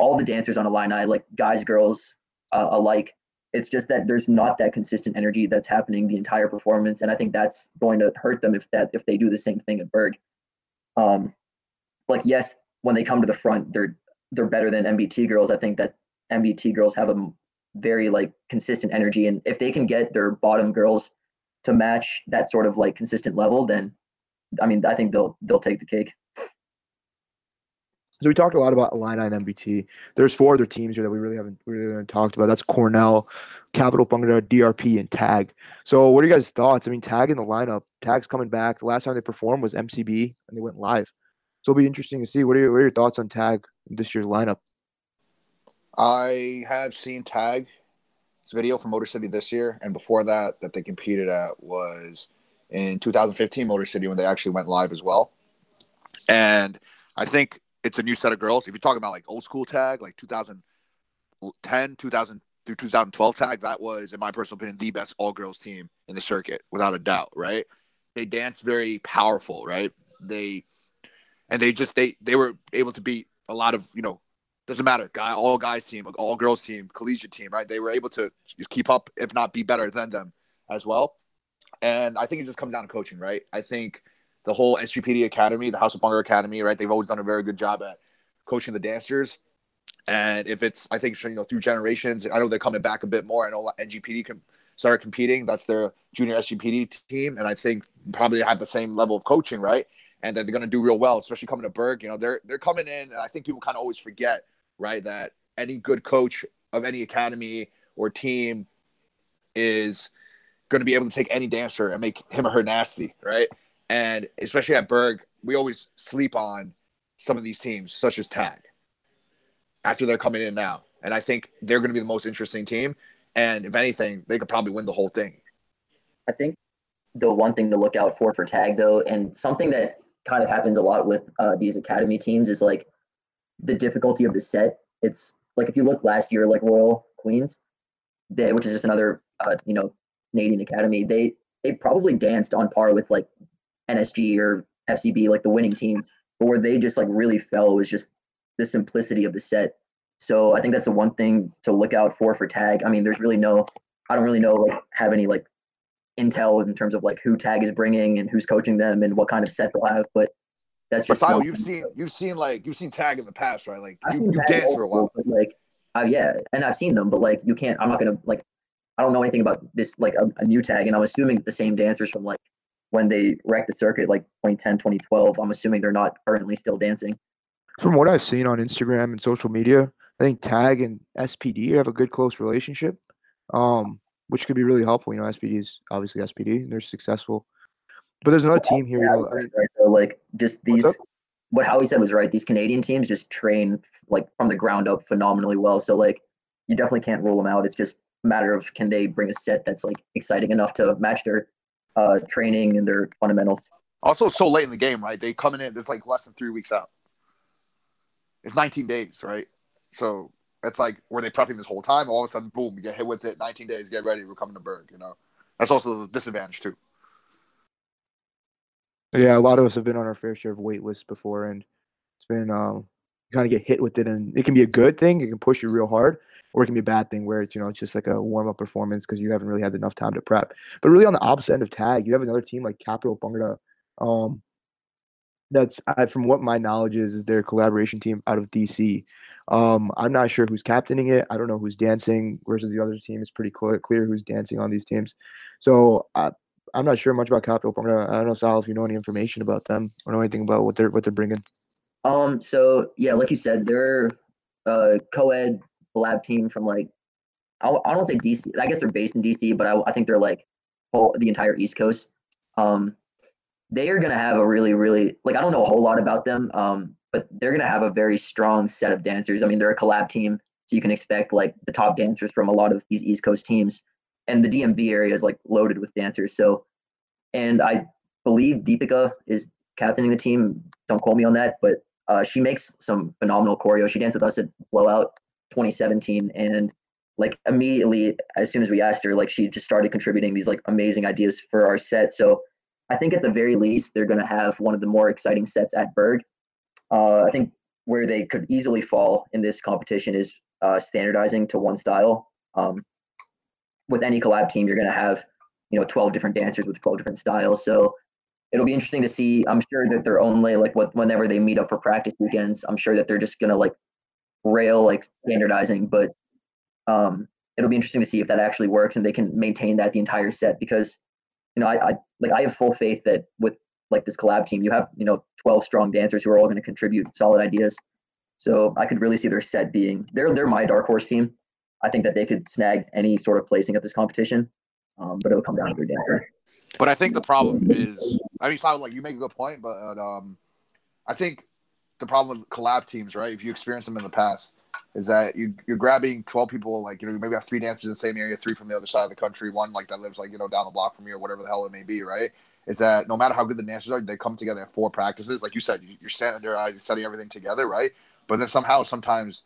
[0.00, 2.16] all the dancers on Illini, like guys, girls
[2.52, 3.14] uh, alike,
[3.52, 7.16] it's just that there's not that consistent energy that's happening the entire performance, and I
[7.16, 9.90] think that's going to hurt them if that if they do the same thing at
[9.92, 10.16] Burgh.
[10.96, 11.34] Um,
[12.08, 13.96] like yes, when they come to the front, they're
[14.32, 15.50] they're better than MBT girls.
[15.50, 15.96] I think that
[16.32, 17.28] MBT girls have a
[17.74, 21.14] very like consistent energy, and if they can get their bottom girls
[21.64, 23.92] to match that sort of like consistent level, then
[24.62, 26.12] I mean I think they'll they'll take the cake.
[28.22, 29.86] So we talked a lot about Illini and MBT.
[30.14, 32.46] There's four other teams here that we really haven't really talked about.
[32.46, 33.26] That's Cornell,
[33.72, 35.54] Capital Bhangra, DRP, and Tag.
[35.84, 36.86] So what are you guys' thoughts?
[36.86, 37.82] I mean, Tag in the lineup.
[38.02, 38.80] Tag's coming back.
[38.80, 41.10] The last time they performed was MCB, and they went live.
[41.62, 42.44] So it'll be interesting to see.
[42.44, 44.58] What are your, what are your thoughts on Tag this year's lineup?
[45.96, 47.68] I have seen Tag
[48.52, 52.28] video from Motor City this year, and before that, that they competed at was
[52.68, 55.32] in 2015 Motor City when they actually went live as well.
[56.28, 56.78] And
[57.16, 58.66] I think it's a new set of girls.
[58.66, 63.80] If you're talking about like old school tag, like 2010, 2000 through 2012 tag, that
[63.80, 66.98] was, in my personal opinion, the best all girls team in the circuit, without a
[66.98, 67.30] doubt.
[67.34, 67.66] Right?
[68.14, 69.64] They dance very powerful.
[69.64, 69.92] Right?
[70.20, 70.64] They
[71.50, 74.20] and they just they they were able to beat a lot of you know
[74.66, 78.08] doesn't matter guy all guys team all girls team collegiate team right they were able
[78.08, 80.32] to just keep up if not be better than them
[80.70, 81.16] as well
[81.82, 84.02] and i think it just comes down to coaching right i think
[84.44, 86.76] the whole SGPD Academy, the House of Bhangra Academy, right?
[86.76, 87.98] They've always done a very good job at
[88.46, 89.38] coaching the dancers.
[90.06, 93.06] And if it's, I think, you know, through generations, I know they're coming back a
[93.06, 93.46] bit more.
[93.46, 94.40] I know NGPD can
[94.76, 95.46] start competing.
[95.46, 97.38] That's their junior SGPD team.
[97.38, 99.86] And I think probably have the same level of coaching, right?
[100.22, 102.02] And that they're going to do real well, especially coming to Burgh.
[102.02, 103.10] You know, they're they're coming in.
[103.10, 104.44] And I think people kind of always forget,
[104.78, 108.66] right, that any good coach of any academy or team
[109.54, 110.10] is
[110.70, 113.48] going to be able to take any dancer and make him or her nasty, right?
[113.90, 116.72] And especially at Burgh, we always sleep on
[117.16, 118.60] some of these teams, such as Tag,
[119.84, 120.84] after they're coming in now.
[121.02, 122.94] And I think they're going to be the most interesting team.
[123.34, 125.40] And if anything, they could probably win the whole thing.
[126.28, 126.54] I think
[127.16, 130.48] the one thing to look out for for Tag, though, and something that kind of
[130.48, 132.86] happens a lot with uh, these academy teams is like
[133.60, 134.78] the difficulty of the set.
[135.02, 137.58] It's like if you look last year, like Royal Queens,
[138.28, 139.92] they, which is just another, uh, you know,
[140.30, 143.26] Canadian academy, they they probably danced on par with like
[143.90, 147.88] NSG or FCB, like the winning teams, but where they just like really fell was
[147.88, 148.10] just
[148.58, 149.74] the simplicity of the set.
[150.18, 152.82] So I think that's the one thing to look out for for tag.
[152.84, 153.66] I mean, there's really no,
[154.08, 155.46] I don't really know like have any like
[156.18, 159.28] intel in terms of like who tag is bringing and who's coaching them and what
[159.28, 160.28] kind of set they'll have, but
[160.90, 161.20] that's just.
[161.20, 163.80] But you've seen you've seen like you've seen tag in the past, right?
[163.80, 165.10] Like I've you, you danced for a while.
[165.14, 165.54] But, like,
[165.94, 167.80] uh, yeah, and I've seen them, but like you can't.
[167.80, 168.42] I'm not gonna like.
[168.98, 171.52] I don't know anything about this like a, a new tag, and I'm assuming the
[171.52, 172.38] same dancers from like
[172.90, 175.38] when they wrecked the circuit like 2010, 2012.
[175.38, 177.12] I'm assuming they're not currently still dancing.
[177.80, 181.88] From what I've seen on Instagram and social media, I think Tag and SPD have
[181.88, 182.98] a good close relationship,
[183.54, 185.14] um, which could be really helpful.
[185.14, 187.46] You know, SPD is obviously SPD and they're successful.
[188.22, 189.02] But there's another team here.
[189.02, 190.98] Yeah, you know, right, right, so like just these,
[191.50, 192.30] what Howie said was right.
[192.30, 195.80] These Canadian teams just train like from the ground up phenomenally well.
[195.80, 196.20] So like
[196.66, 197.64] you definitely can't rule them out.
[197.64, 200.96] It's just a matter of can they bring a set that's like exciting enough to
[200.96, 201.46] match their
[201.96, 203.68] uh, training and their fundamentals.
[204.02, 205.20] Also, so late in the game, right?
[205.20, 205.76] They coming in.
[205.76, 206.88] It's like less than three weeks out.
[208.42, 209.46] It's 19 days, right?
[209.92, 210.32] So
[210.64, 212.08] it's like were they prepping this whole time?
[212.08, 213.38] All of a sudden, boom, you get hit with it.
[213.38, 214.24] 19 days, get ready.
[214.24, 214.88] We're coming to Burgh.
[214.90, 215.14] You know,
[215.58, 216.74] that's also the disadvantage too.
[219.12, 221.46] Yeah, a lot of us have been on our fair share of wait lists before,
[221.46, 222.86] and it's been um,
[223.32, 225.20] kind of get hit with it, and it can be a good thing.
[225.20, 226.18] It can push you real hard,
[226.52, 228.20] or it can be a bad thing where it's you know it's just like a
[228.20, 230.52] warm up performance because you haven't really had enough time to prep.
[230.82, 233.58] But really on the opposite end of tag, you have another team like Capital Bhangra.
[233.98, 234.42] Um,
[235.50, 239.04] that's I, from what my knowledge is, is their collaboration team out of DC.
[239.48, 241.26] Um, I'm not sure who's captaining it.
[241.28, 243.20] I don't know who's dancing versus the other team.
[243.20, 245.14] It's pretty clear, clear who's dancing on these teams.
[245.58, 246.30] So uh,
[246.72, 248.08] I'm not sure much about Capital Bhangra.
[248.08, 250.64] I don't know, Sal, if you know any information about them or know anything about
[250.64, 251.42] what they're what they're bringing.
[252.04, 252.40] Um.
[252.40, 254.08] So yeah, like you said, they're
[254.66, 255.60] uh, co-ed
[255.94, 256.88] lab team from like
[257.60, 258.58] I, don't say DC.
[258.58, 260.46] I guess they're based in DC, but I, I think they're like
[260.92, 262.10] whole the entire East Coast.
[262.56, 262.96] Um,
[263.70, 266.24] they are gonna have a really, really like I don't know a whole lot about
[266.24, 266.50] them.
[266.54, 269.42] Um, but they're gonna have a very strong set of dancers.
[269.42, 272.48] I mean, they're a collab team, so you can expect like the top dancers from
[272.48, 273.82] a lot of these East Coast teams,
[274.26, 276.34] and the DMV area is like loaded with dancers.
[276.34, 276.64] So,
[277.34, 277.86] and I
[278.24, 280.62] believe Deepika is captaining the team.
[280.88, 281.74] Don't quote me on that, but
[282.08, 283.88] uh, she makes some phenomenal choreo.
[283.88, 285.12] She danced with us at Blowout
[285.50, 286.72] 2017 and
[287.18, 290.60] like immediately as soon as we asked her like she just started contributing these like
[290.66, 292.12] amazing ideas for our set.
[292.12, 292.40] So
[292.90, 295.46] i think at the very least they're going to have one of the more exciting
[295.46, 296.22] sets at Burgh.
[296.90, 297.52] Uh, i think
[297.84, 302.28] where they could easily fall in this competition is uh, standardizing to one style.
[302.54, 302.82] Um,
[303.88, 305.24] with any collab team you're going to have
[305.70, 307.64] you know 12 different dancers with 12 different styles.
[307.64, 307.94] So
[308.52, 309.44] it'll be interesting to see.
[309.48, 312.76] I'm sure that they're only like what whenever they meet up for practice weekends i'm
[312.76, 313.72] sure that they're just going to like
[314.44, 316.10] rail like standardizing, but
[316.86, 319.92] um, it'll be interesting to see if that actually works and they can maintain that
[319.92, 320.98] the entire set because
[321.56, 323.58] you know I, I like I have full faith that with
[323.90, 326.56] like this collab team you have you know 12 strong dancers who are all going
[326.56, 327.76] to contribute solid ideas
[328.38, 331.32] So I could really see their set being they're they're my dark horse team.
[331.82, 334.50] I think that they could snag any sort of placing at this competition,
[334.98, 336.28] um, but it'll come down to their dancer.
[336.78, 339.62] But I think the problem is, I mean, not like you make a good point,
[339.62, 340.36] but um,
[341.06, 341.46] I think
[342.00, 343.32] the problem with collab teams, right?
[343.32, 344.54] If you experience them in the past,
[344.94, 347.84] is that you you're grabbing twelve people, like you know, you maybe have three dancers
[347.84, 350.00] in the same area, three from the other side of the country, one like that
[350.00, 351.82] lives like you know down the block from you or whatever the hell it may
[351.82, 352.30] be, right?
[352.66, 355.42] Is that no matter how good the dancers are, they come together at four practices,
[355.42, 357.92] like you said, you're there, uh, you're setting everything together, right?
[358.28, 359.42] But then somehow, sometimes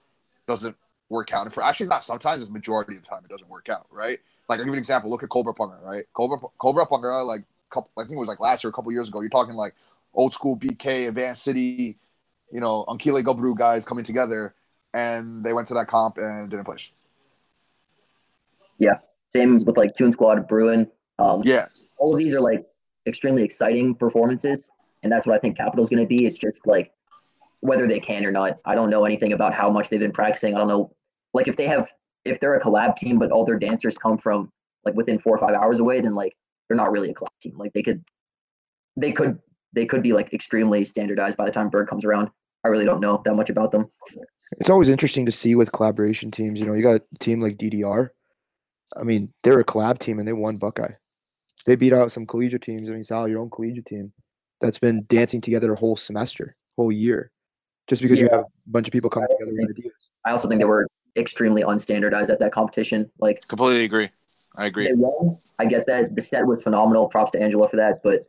[0.46, 0.76] doesn't
[1.08, 1.46] work out.
[1.46, 4.18] And for actually not sometimes, it's majority of the time it doesn't work out, right?
[4.48, 5.10] Like I'll give you an example.
[5.10, 6.04] Look at Cobra Punga, right?
[6.12, 9.08] Cobra Cobra Punga, like couple, I think it was like last year, a couple years
[9.08, 9.20] ago.
[9.20, 9.74] You're talking like
[10.14, 11.96] old school BK, Advanced City,
[12.54, 14.54] you know, Ankile Gobru guys coming together,
[14.94, 16.94] and they went to that comp and didn't place.
[18.78, 18.98] Yeah,
[19.30, 20.88] same with like Tune Squad, Bruin.
[21.18, 21.66] Um, Yeah,
[21.98, 22.64] all of these are like
[23.08, 24.70] extremely exciting performances,
[25.02, 26.24] and that's what I think Capital's going to be.
[26.24, 26.92] It's just like
[27.60, 28.58] whether they can or not.
[28.64, 30.54] I don't know anything about how much they've been practicing.
[30.54, 30.94] I don't know,
[31.32, 31.92] like if they have,
[32.24, 34.52] if they're a collab team, but all their dancers come from
[34.84, 36.36] like within four or five hours away, then like
[36.68, 37.58] they're not really a collab team.
[37.58, 38.04] Like they could,
[38.96, 39.40] they could,
[39.72, 42.30] they could be like extremely standardized by the time Burgh comes around.
[42.64, 43.90] I really don't know that much about them.
[44.58, 46.60] It's always interesting to see with collaboration teams.
[46.60, 48.10] You know, you got a team like DDR.
[48.96, 50.92] I mean, they're a collab team and they won Buckeye.
[51.66, 52.88] They beat out some collegiate teams.
[52.88, 54.12] I mean, Sal, your own collegiate team
[54.60, 57.30] that's been dancing together a whole semester, whole year,
[57.88, 59.92] just because you have a bunch of people coming together with ideas.
[60.24, 63.10] I also think they were extremely unstandardized at that competition.
[63.18, 64.10] Like completely agree.
[64.56, 64.86] I agree.
[64.86, 65.36] they won.
[65.58, 67.08] I get that the set was phenomenal.
[67.08, 68.24] Props to Angela for that, but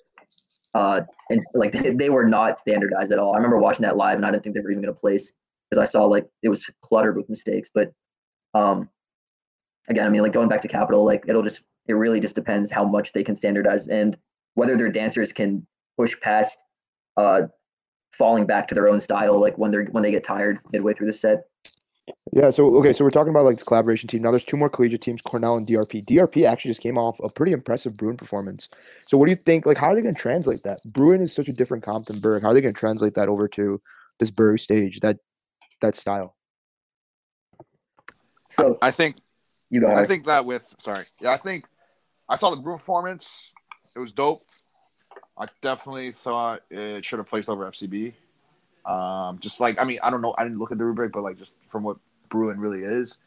[0.76, 3.34] uh, and like they, were not standardized at all.
[3.34, 5.34] I remember watching that live, and I didn't think they were even going to place
[5.70, 7.72] because I saw like it was cluttered with mistakes.
[7.74, 7.92] But
[8.54, 8.90] um,
[9.90, 12.70] again, I mean, like going back to Capital, like it'll just it really just depends
[12.70, 14.18] how much they can standardize and
[14.56, 15.66] whether their dancers can
[15.98, 16.62] push past
[17.18, 17.44] uh
[18.12, 21.08] falling back to their own style like when they're when they get tired midway through
[21.08, 21.44] the set
[22.36, 22.50] Yeah.
[22.50, 22.92] So okay.
[22.92, 24.22] So we're talking about like the collaboration team.
[24.22, 26.06] Now there's two more collegiate teams, Cornell and DRP.
[26.06, 28.68] DRP actually just came off a pretty impressive Bruin performance.
[29.04, 29.66] So what do you think?
[29.66, 30.82] Like, how are they going to translate that?
[30.94, 32.42] Bruin is such a different comp than Burgh.
[32.42, 33.82] How are they going to translate that over to
[34.20, 35.00] this Burgh stage?
[35.00, 35.18] That
[35.82, 36.36] that style.
[38.50, 39.16] so I think
[39.70, 41.64] you know I think that with sorry, yeah, I think
[42.28, 43.54] I saw the Bruin performance.
[43.96, 44.42] It was dope.
[45.38, 48.12] I definitely thought it should have placed over FCB.
[48.86, 51.24] Um, just like I mean, I don't know, I didn't look at the rubric, but
[51.24, 51.96] like just from what
[52.36, 53.18] Bruin really is,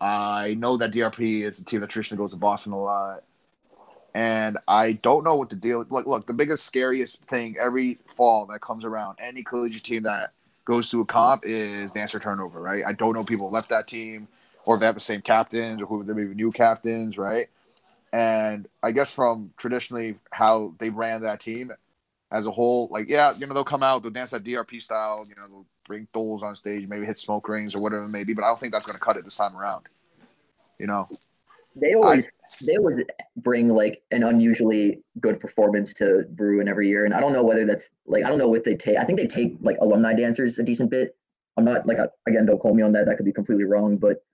[0.00, 3.22] I know that DRP is a team that traditionally goes to Boston a lot,
[4.14, 5.86] and I don't know what the deal.
[5.88, 10.32] Look, look, the biggest scariest thing every fall that comes around, any collegiate team that
[10.64, 12.84] goes to a comp is dancer turnover, right?
[12.84, 14.26] I don't know people left that team
[14.64, 17.48] or if they have the same captains or who they may be new captains, right?
[18.12, 21.72] And I guess from traditionally how they ran that team
[22.30, 25.26] as a whole, like yeah, you know they'll come out, they'll dance that DRP style,
[25.28, 28.34] you know bring dhols on stage, maybe hit smoke rings or whatever it may be,
[28.34, 29.86] but I don't think that's going to cut it this time around.
[30.78, 31.08] You know,
[31.76, 32.30] they always
[32.66, 33.02] they always
[33.36, 37.64] bring like an unusually good performance to Bruin every year, and I don't know whether
[37.64, 38.96] that's like I don't know what they take.
[38.96, 41.16] I think they take like alumni dancers a decent bit.
[41.56, 43.06] I'm not like again, don't quote me on that.
[43.06, 44.24] That could be completely wrong, but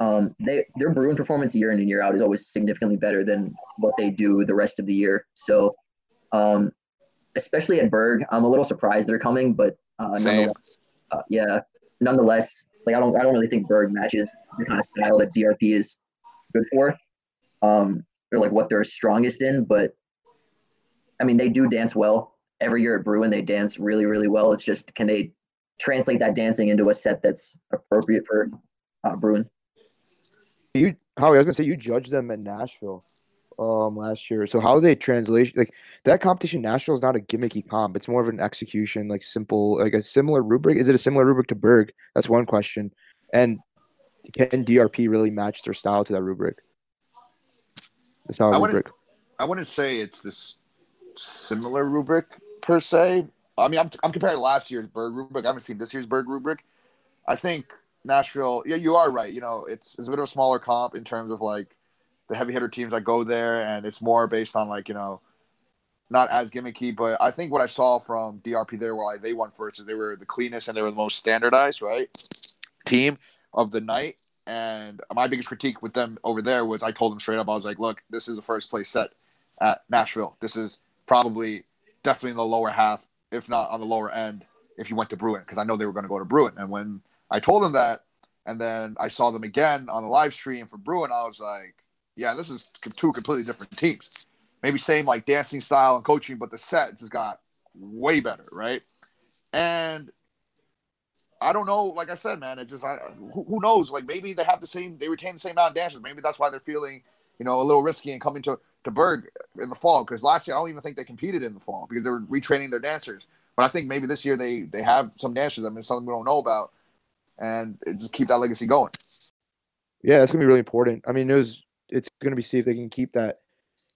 [0.00, 3.54] um, they their Bruin performance year in and year out is always significantly better than
[3.78, 5.26] what they do the rest of the year.
[5.34, 5.74] So,
[6.32, 6.72] um,
[7.36, 10.24] especially at Burgh, I'm a little surprised they're coming, but uh, Same.
[10.24, 10.78] nonetheless,
[11.14, 11.60] uh, yeah,
[12.00, 15.32] nonetheless, like I don't I don't really think Burgh matches the kind of style that
[15.34, 16.00] DRP is
[16.52, 16.94] good for.
[17.62, 19.92] Um, or like what they're strongest in, but
[21.20, 23.30] I mean they do dance well every year at Bruin.
[23.30, 24.52] They dance really really well.
[24.52, 25.32] It's just can they
[25.78, 28.48] translate that dancing into a set that's appropriate for
[29.04, 29.48] uh, Bruin?
[30.74, 33.04] You, Howie, I was gonna say you judged them at Nashville,
[33.58, 34.46] um, last year.
[34.46, 35.72] So how they translation like
[36.04, 36.62] that competition?
[36.62, 37.96] Nashville is not a gimmicky comp.
[37.96, 40.78] It's more of an execution, like simple, like a similar rubric.
[40.78, 41.92] Is it a similar rubric to Burgh?
[42.14, 42.92] That's one question.
[43.32, 43.60] And
[44.32, 46.58] can DRP really match their style to that rubric?
[48.26, 48.94] The style I wouldn't- rubric.
[49.38, 50.56] I wouldn't say it's this
[51.16, 52.26] similar rubric
[52.62, 53.26] per se.
[53.58, 55.44] I mean, I'm, I'm comparing last year's Burgh rubric.
[55.44, 56.64] I haven't seen this year's Burgh rubric.
[57.26, 57.66] I think
[58.04, 58.62] Nashville.
[58.64, 59.32] Yeah, you are right.
[59.32, 61.76] You know, it's it's a bit of a smaller comp in terms of like
[62.28, 65.20] the heavy hitter teams that go there, and it's more based on like you know,
[66.10, 66.94] not as gimmicky.
[66.94, 69.94] But I think what I saw from DRP there, where they won first, is they
[69.94, 72.08] were the cleanest and they were the most standardized, right?
[72.84, 73.18] Team
[73.52, 74.16] of the night.
[74.46, 77.54] And my biggest critique with them over there was I told them straight up, I
[77.54, 79.10] was like, look, this is a first place set
[79.60, 80.36] at Nashville.
[80.40, 81.64] This is probably
[82.02, 84.44] definitely in the lower half, if not on the lower end,
[84.76, 86.54] if you went to Bruin, because I know they were going to go to Bruin.
[86.58, 87.00] And when
[87.30, 88.04] I told them that,
[88.46, 91.74] and then I saw them again on the live stream for Bruin, I was like,
[92.16, 94.26] yeah, this is two completely different teams.
[94.62, 97.40] Maybe same like dancing style and coaching, but the set just got
[97.74, 98.82] way better, right?
[99.52, 100.10] And
[101.40, 101.86] I don't know.
[101.86, 102.96] Like I said, man, it just I,
[103.32, 103.90] who, who knows?
[103.90, 106.00] Like maybe they have the same, they retain the same amount of dancers.
[106.02, 107.02] Maybe that's why they're feeling,
[107.38, 109.28] you know, a little risky and coming to to Burgh
[109.60, 110.04] in the fall.
[110.04, 112.20] Because last year I don't even think they competed in the fall because they were
[112.20, 113.24] retraining their dancers.
[113.56, 115.64] But I think maybe this year they they have some dancers.
[115.64, 116.72] I mean, something we don't know about,
[117.38, 118.92] and just keep that legacy going.
[120.02, 121.04] Yeah, that's gonna be really important.
[121.06, 123.40] I mean, it was, it's gonna be see if they can keep that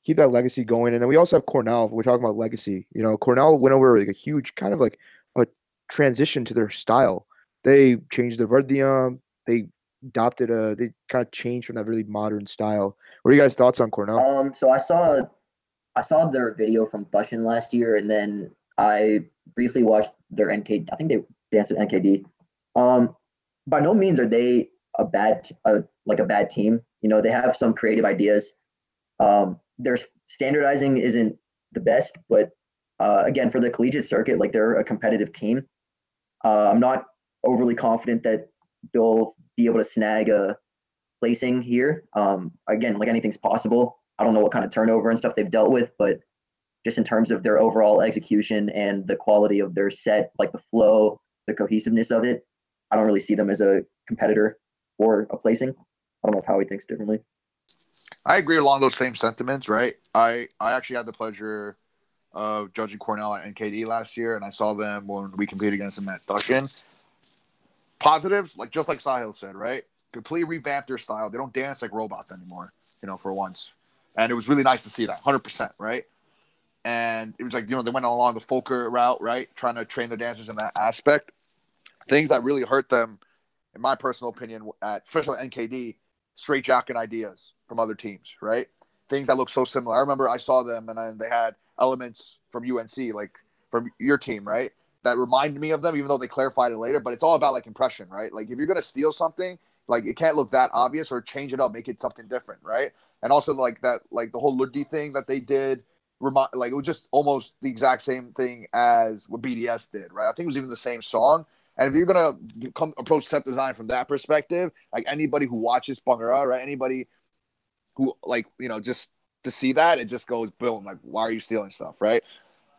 [0.05, 0.95] keep that legacy going.
[0.95, 1.89] And then we also have Cornell.
[1.89, 2.86] We're talking about legacy.
[2.95, 4.99] You know, Cornell went over like a huge kind of like
[5.36, 5.47] a
[5.91, 7.26] transition to their style.
[7.64, 9.20] They changed the verdium.
[9.47, 9.68] They
[10.05, 10.74] adopted a.
[10.74, 12.97] They kind of changed from that really modern style.
[13.22, 14.18] What are you guys' thoughts on Cornell?
[14.18, 15.22] Um, so I saw,
[15.97, 19.20] I saw their video from Thushin last year, and then I
[19.55, 20.89] briefly watched their NK.
[20.93, 21.18] I think they
[21.51, 22.24] danced with NKD.
[22.76, 23.14] Um,
[23.66, 26.80] by no means are they a bad, a, like a bad team.
[27.01, 28.61] You know, they have some creative ideas.
[29.20, 29.96] Um, their
[30.26, 31.36] standardizing isn't
[31.72, 32.51] the best, but
[33.01, 35.64] uh, again, for the collegiate circuit, like they're a competitive team.
[36.44, 37.05] Uh, I'm not
[37.44, 38.49] overly confident that
[38.92, 40.57] they'll be able to snag a
[41.20, 42.05] placing here.
[42.14, 44.01] Um, again, like anything's possible.
[44.18, 46.20] I don't know what kind of turnover and stuff they've dealt with, but
[46.84, 50.59] just in terms of their overall execution and the quality of their set, like the
[50.59, 52.46] flow, the cohesiveness of it,
[52.90, 54.59] I don't really see them as a competitor
[54.99, 55.70] or a placing.
[55.70, 57.20] I don't know if Howie thinks differently.
[58.26, 59.94] I agree along those same sentiments, right?
[60.14, 61.76] I I actually had the pleasure
[62.32, 65.96] of judging Cornell at NKD last year, and I saw them when we competed against
[65.96, 67.05] them at Dushin.
[67.99, 69.84] Positives, like just like Sahil said, right?
[70.12, 71.30] Completely revamped their style.
[71.30, 72.72] They don't dance like robots anymore,
[73.03, 73.72] you know, for once.
[74.16, 76.05] And it was really nice to see that, hundred percent, right?
[76.84, 79.49] And it was like you know they went along the Folker route, right?
[79.57, 81.30] Trying to train their dancers in that aspect.
[82.09, 83.18] Things that really hurt them,
[83.79, 85.97] in my personal opinion, at especially at NKD,
[86.35, 88.66] straight jacket ideas from other teams, right?
[89.09, 89.97] Things that look so similar.
[89.97, 93.39] I remember I saw them and I, they had elements from UNC, like
[93.70, 94.72] from your team, right?
[95.05, 97.01] That reminded me of them, even though they clarified it later.
[97.01, 98.33] But it's all about like impression, right?
[98.33, 101.61] Like if you're gonna steal something, like it can't look that obvious or change it
[101.61, 102.91] up, make it something different, right?
[103.22, 105.85] And also like that, like the whole Ludi thing that they did,
[106.20, 110.29] remind like it was just almost the exact same thing as what BDS did, right?
[110.29, 111.47] I think it was even the same song.
[111.79, 112.33] And if you're gonna
[112.74, 116.61] come approach set design from that perspective, like anybody who watches Bhangra, right?
[116.61, 117.07] Anybody
[117.95, 119.11] who like you know just
[119.45, 122.22] to see that it just goes boom like why are you stealing stuff right?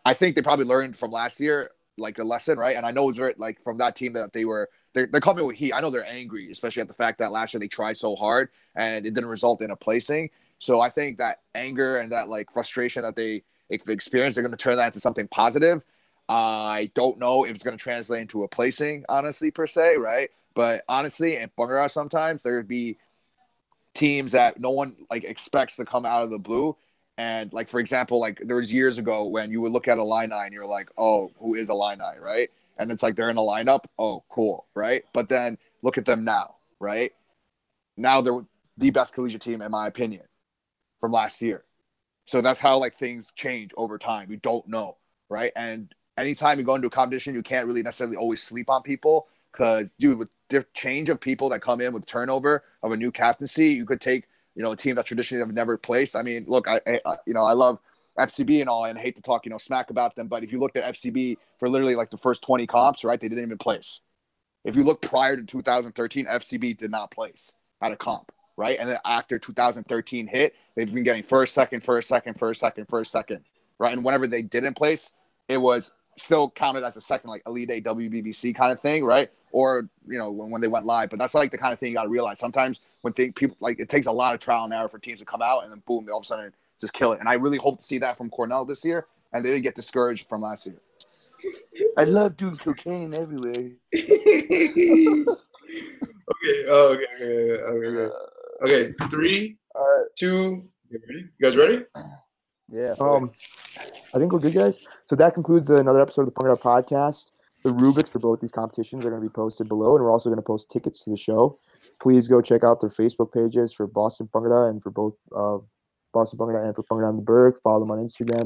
[0.06, 2.76] I think they probably learned from last year like a lesson right?
[2.76, 5.56] And i know it's like from that team that they were they're, they're coming with
[5.56, 5.74] heat.
[5.74, 8.50] I know they're angry especially at the fact that last year they tried so hard
[8.76, 10.30] and it didn't result in a placing.
[10.58, 14.58] So i think that anger and that like frustration that they experienced they're going to
[14.58, 15.84] turn that into something positive
[16.30, 20.30] i don't know if it's going to translate into a placing honestly per se right
[20.53, 22.97] but honestly in Bhangra sometimes there would be
[23.93, 26.75] teams that no one like expects to come out of the blue.
[27.17, 30.03] And like for example, like there was years ago when you would look at a
[30.03, 32.49] line and you're like, oh, who is a line right?
[32.77, 33.84] And it's like they're in a lineup.
[33.97, 35.03] Oh, cool, right?
[35.11, 37.11] But then look at them now, right?
[37.97, 38.45] Now they're
[38.77, 40.23] the best collegiate team in my opinion
[41.01, 41.65] from last year.
[42.23, 44.32] So that's how like things change over time.
[44.32, 44.95] You don't know,
[45.30, 45.51] right?
[45.57, 49.28] And anytime you go into a competition, you can't really necessarily always sleep on people
[49.51, 53.11] because, dude, with the change of people that come in with turnover of a new
[53.11, 56.15] captaincy, you could take you know a team that traditionally have never placed.
[56.15, 57.80] I mean, look, I, I you know I love
[58.17, 60.59] FCB and all, and hate to talk you know smack about them, but if you
[60.59, 64.01] looked at FCB for literally like the first twenty comps, right, they didn't even place.
[64.65, 68.78] If you look prior to 2013, FCB did not place at a comp, right?
[68.78, 73.09] And then after 2013 hit, they've been getting first, second, first, second, first, second, first,
[73.09, 73.45] second,
[73.80, 73.93] right?
[73.93, 75.13] And whenever they didn't place,
[75.47, 79.30] it was still counted as a second, like Elite Eight WBBC kind of thing, right?
[79.51, 81.09] Or you know when, when they went live.
[81.09, 82.39] But that's like the kind of thing you got to realize.
[82.39, 85.20] Sometimes when think people like it takes a lot of trial and error for teams
[85.20, 87.20] to come out, and then boom, they all of a sudden just kill it.
[87.20, 89.76] And I really hope to see that from Cornell this year, and they didn't get
[89.76, 90.80] discouraged from last year.
[91.97, 93.51] I love doing cocaine everywhere.
[93.93, 94.05] okay.
[96.67, 97.05] Oh, okay.
[97.22, 97.61] Okay.
[97.63, 97.88] Okay.
[97.88, 98.11] Okay.
[98.63, 98.93] okay.
[99.09, 100.67] Three, uh, two.
[100.89, 101.30] You ready?
[101.38, 101.86] You guys ready?
[102.72, 102.95] Yeah.
[102.99, 103.32] Um,
[104.13, 104.88] I think we're good, guys.
[105.09, 107.26] So that concludes another episode of the Punk Out Podcast.
[107.63, 110.30] The rubrics for both these competitions are going to be posted below, and we're also
[110.30, 111.59] going to post tickets to the show.
[112.01, 115.57] Please go check out their Facebook pages for Boston Bhangra and for both uh,
[116.13, 117.55] Boston Bhangra and for Bhangra on the Burgh.
[117.61, 118.45] Follow them on Instagram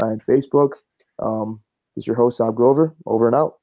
[0.00, 0.72] and Facebook.
[1.18, 1.60] Um,
[1.96, 2.94] this is your host, Sahab Grover.
[3.06, 3.54] Over and out.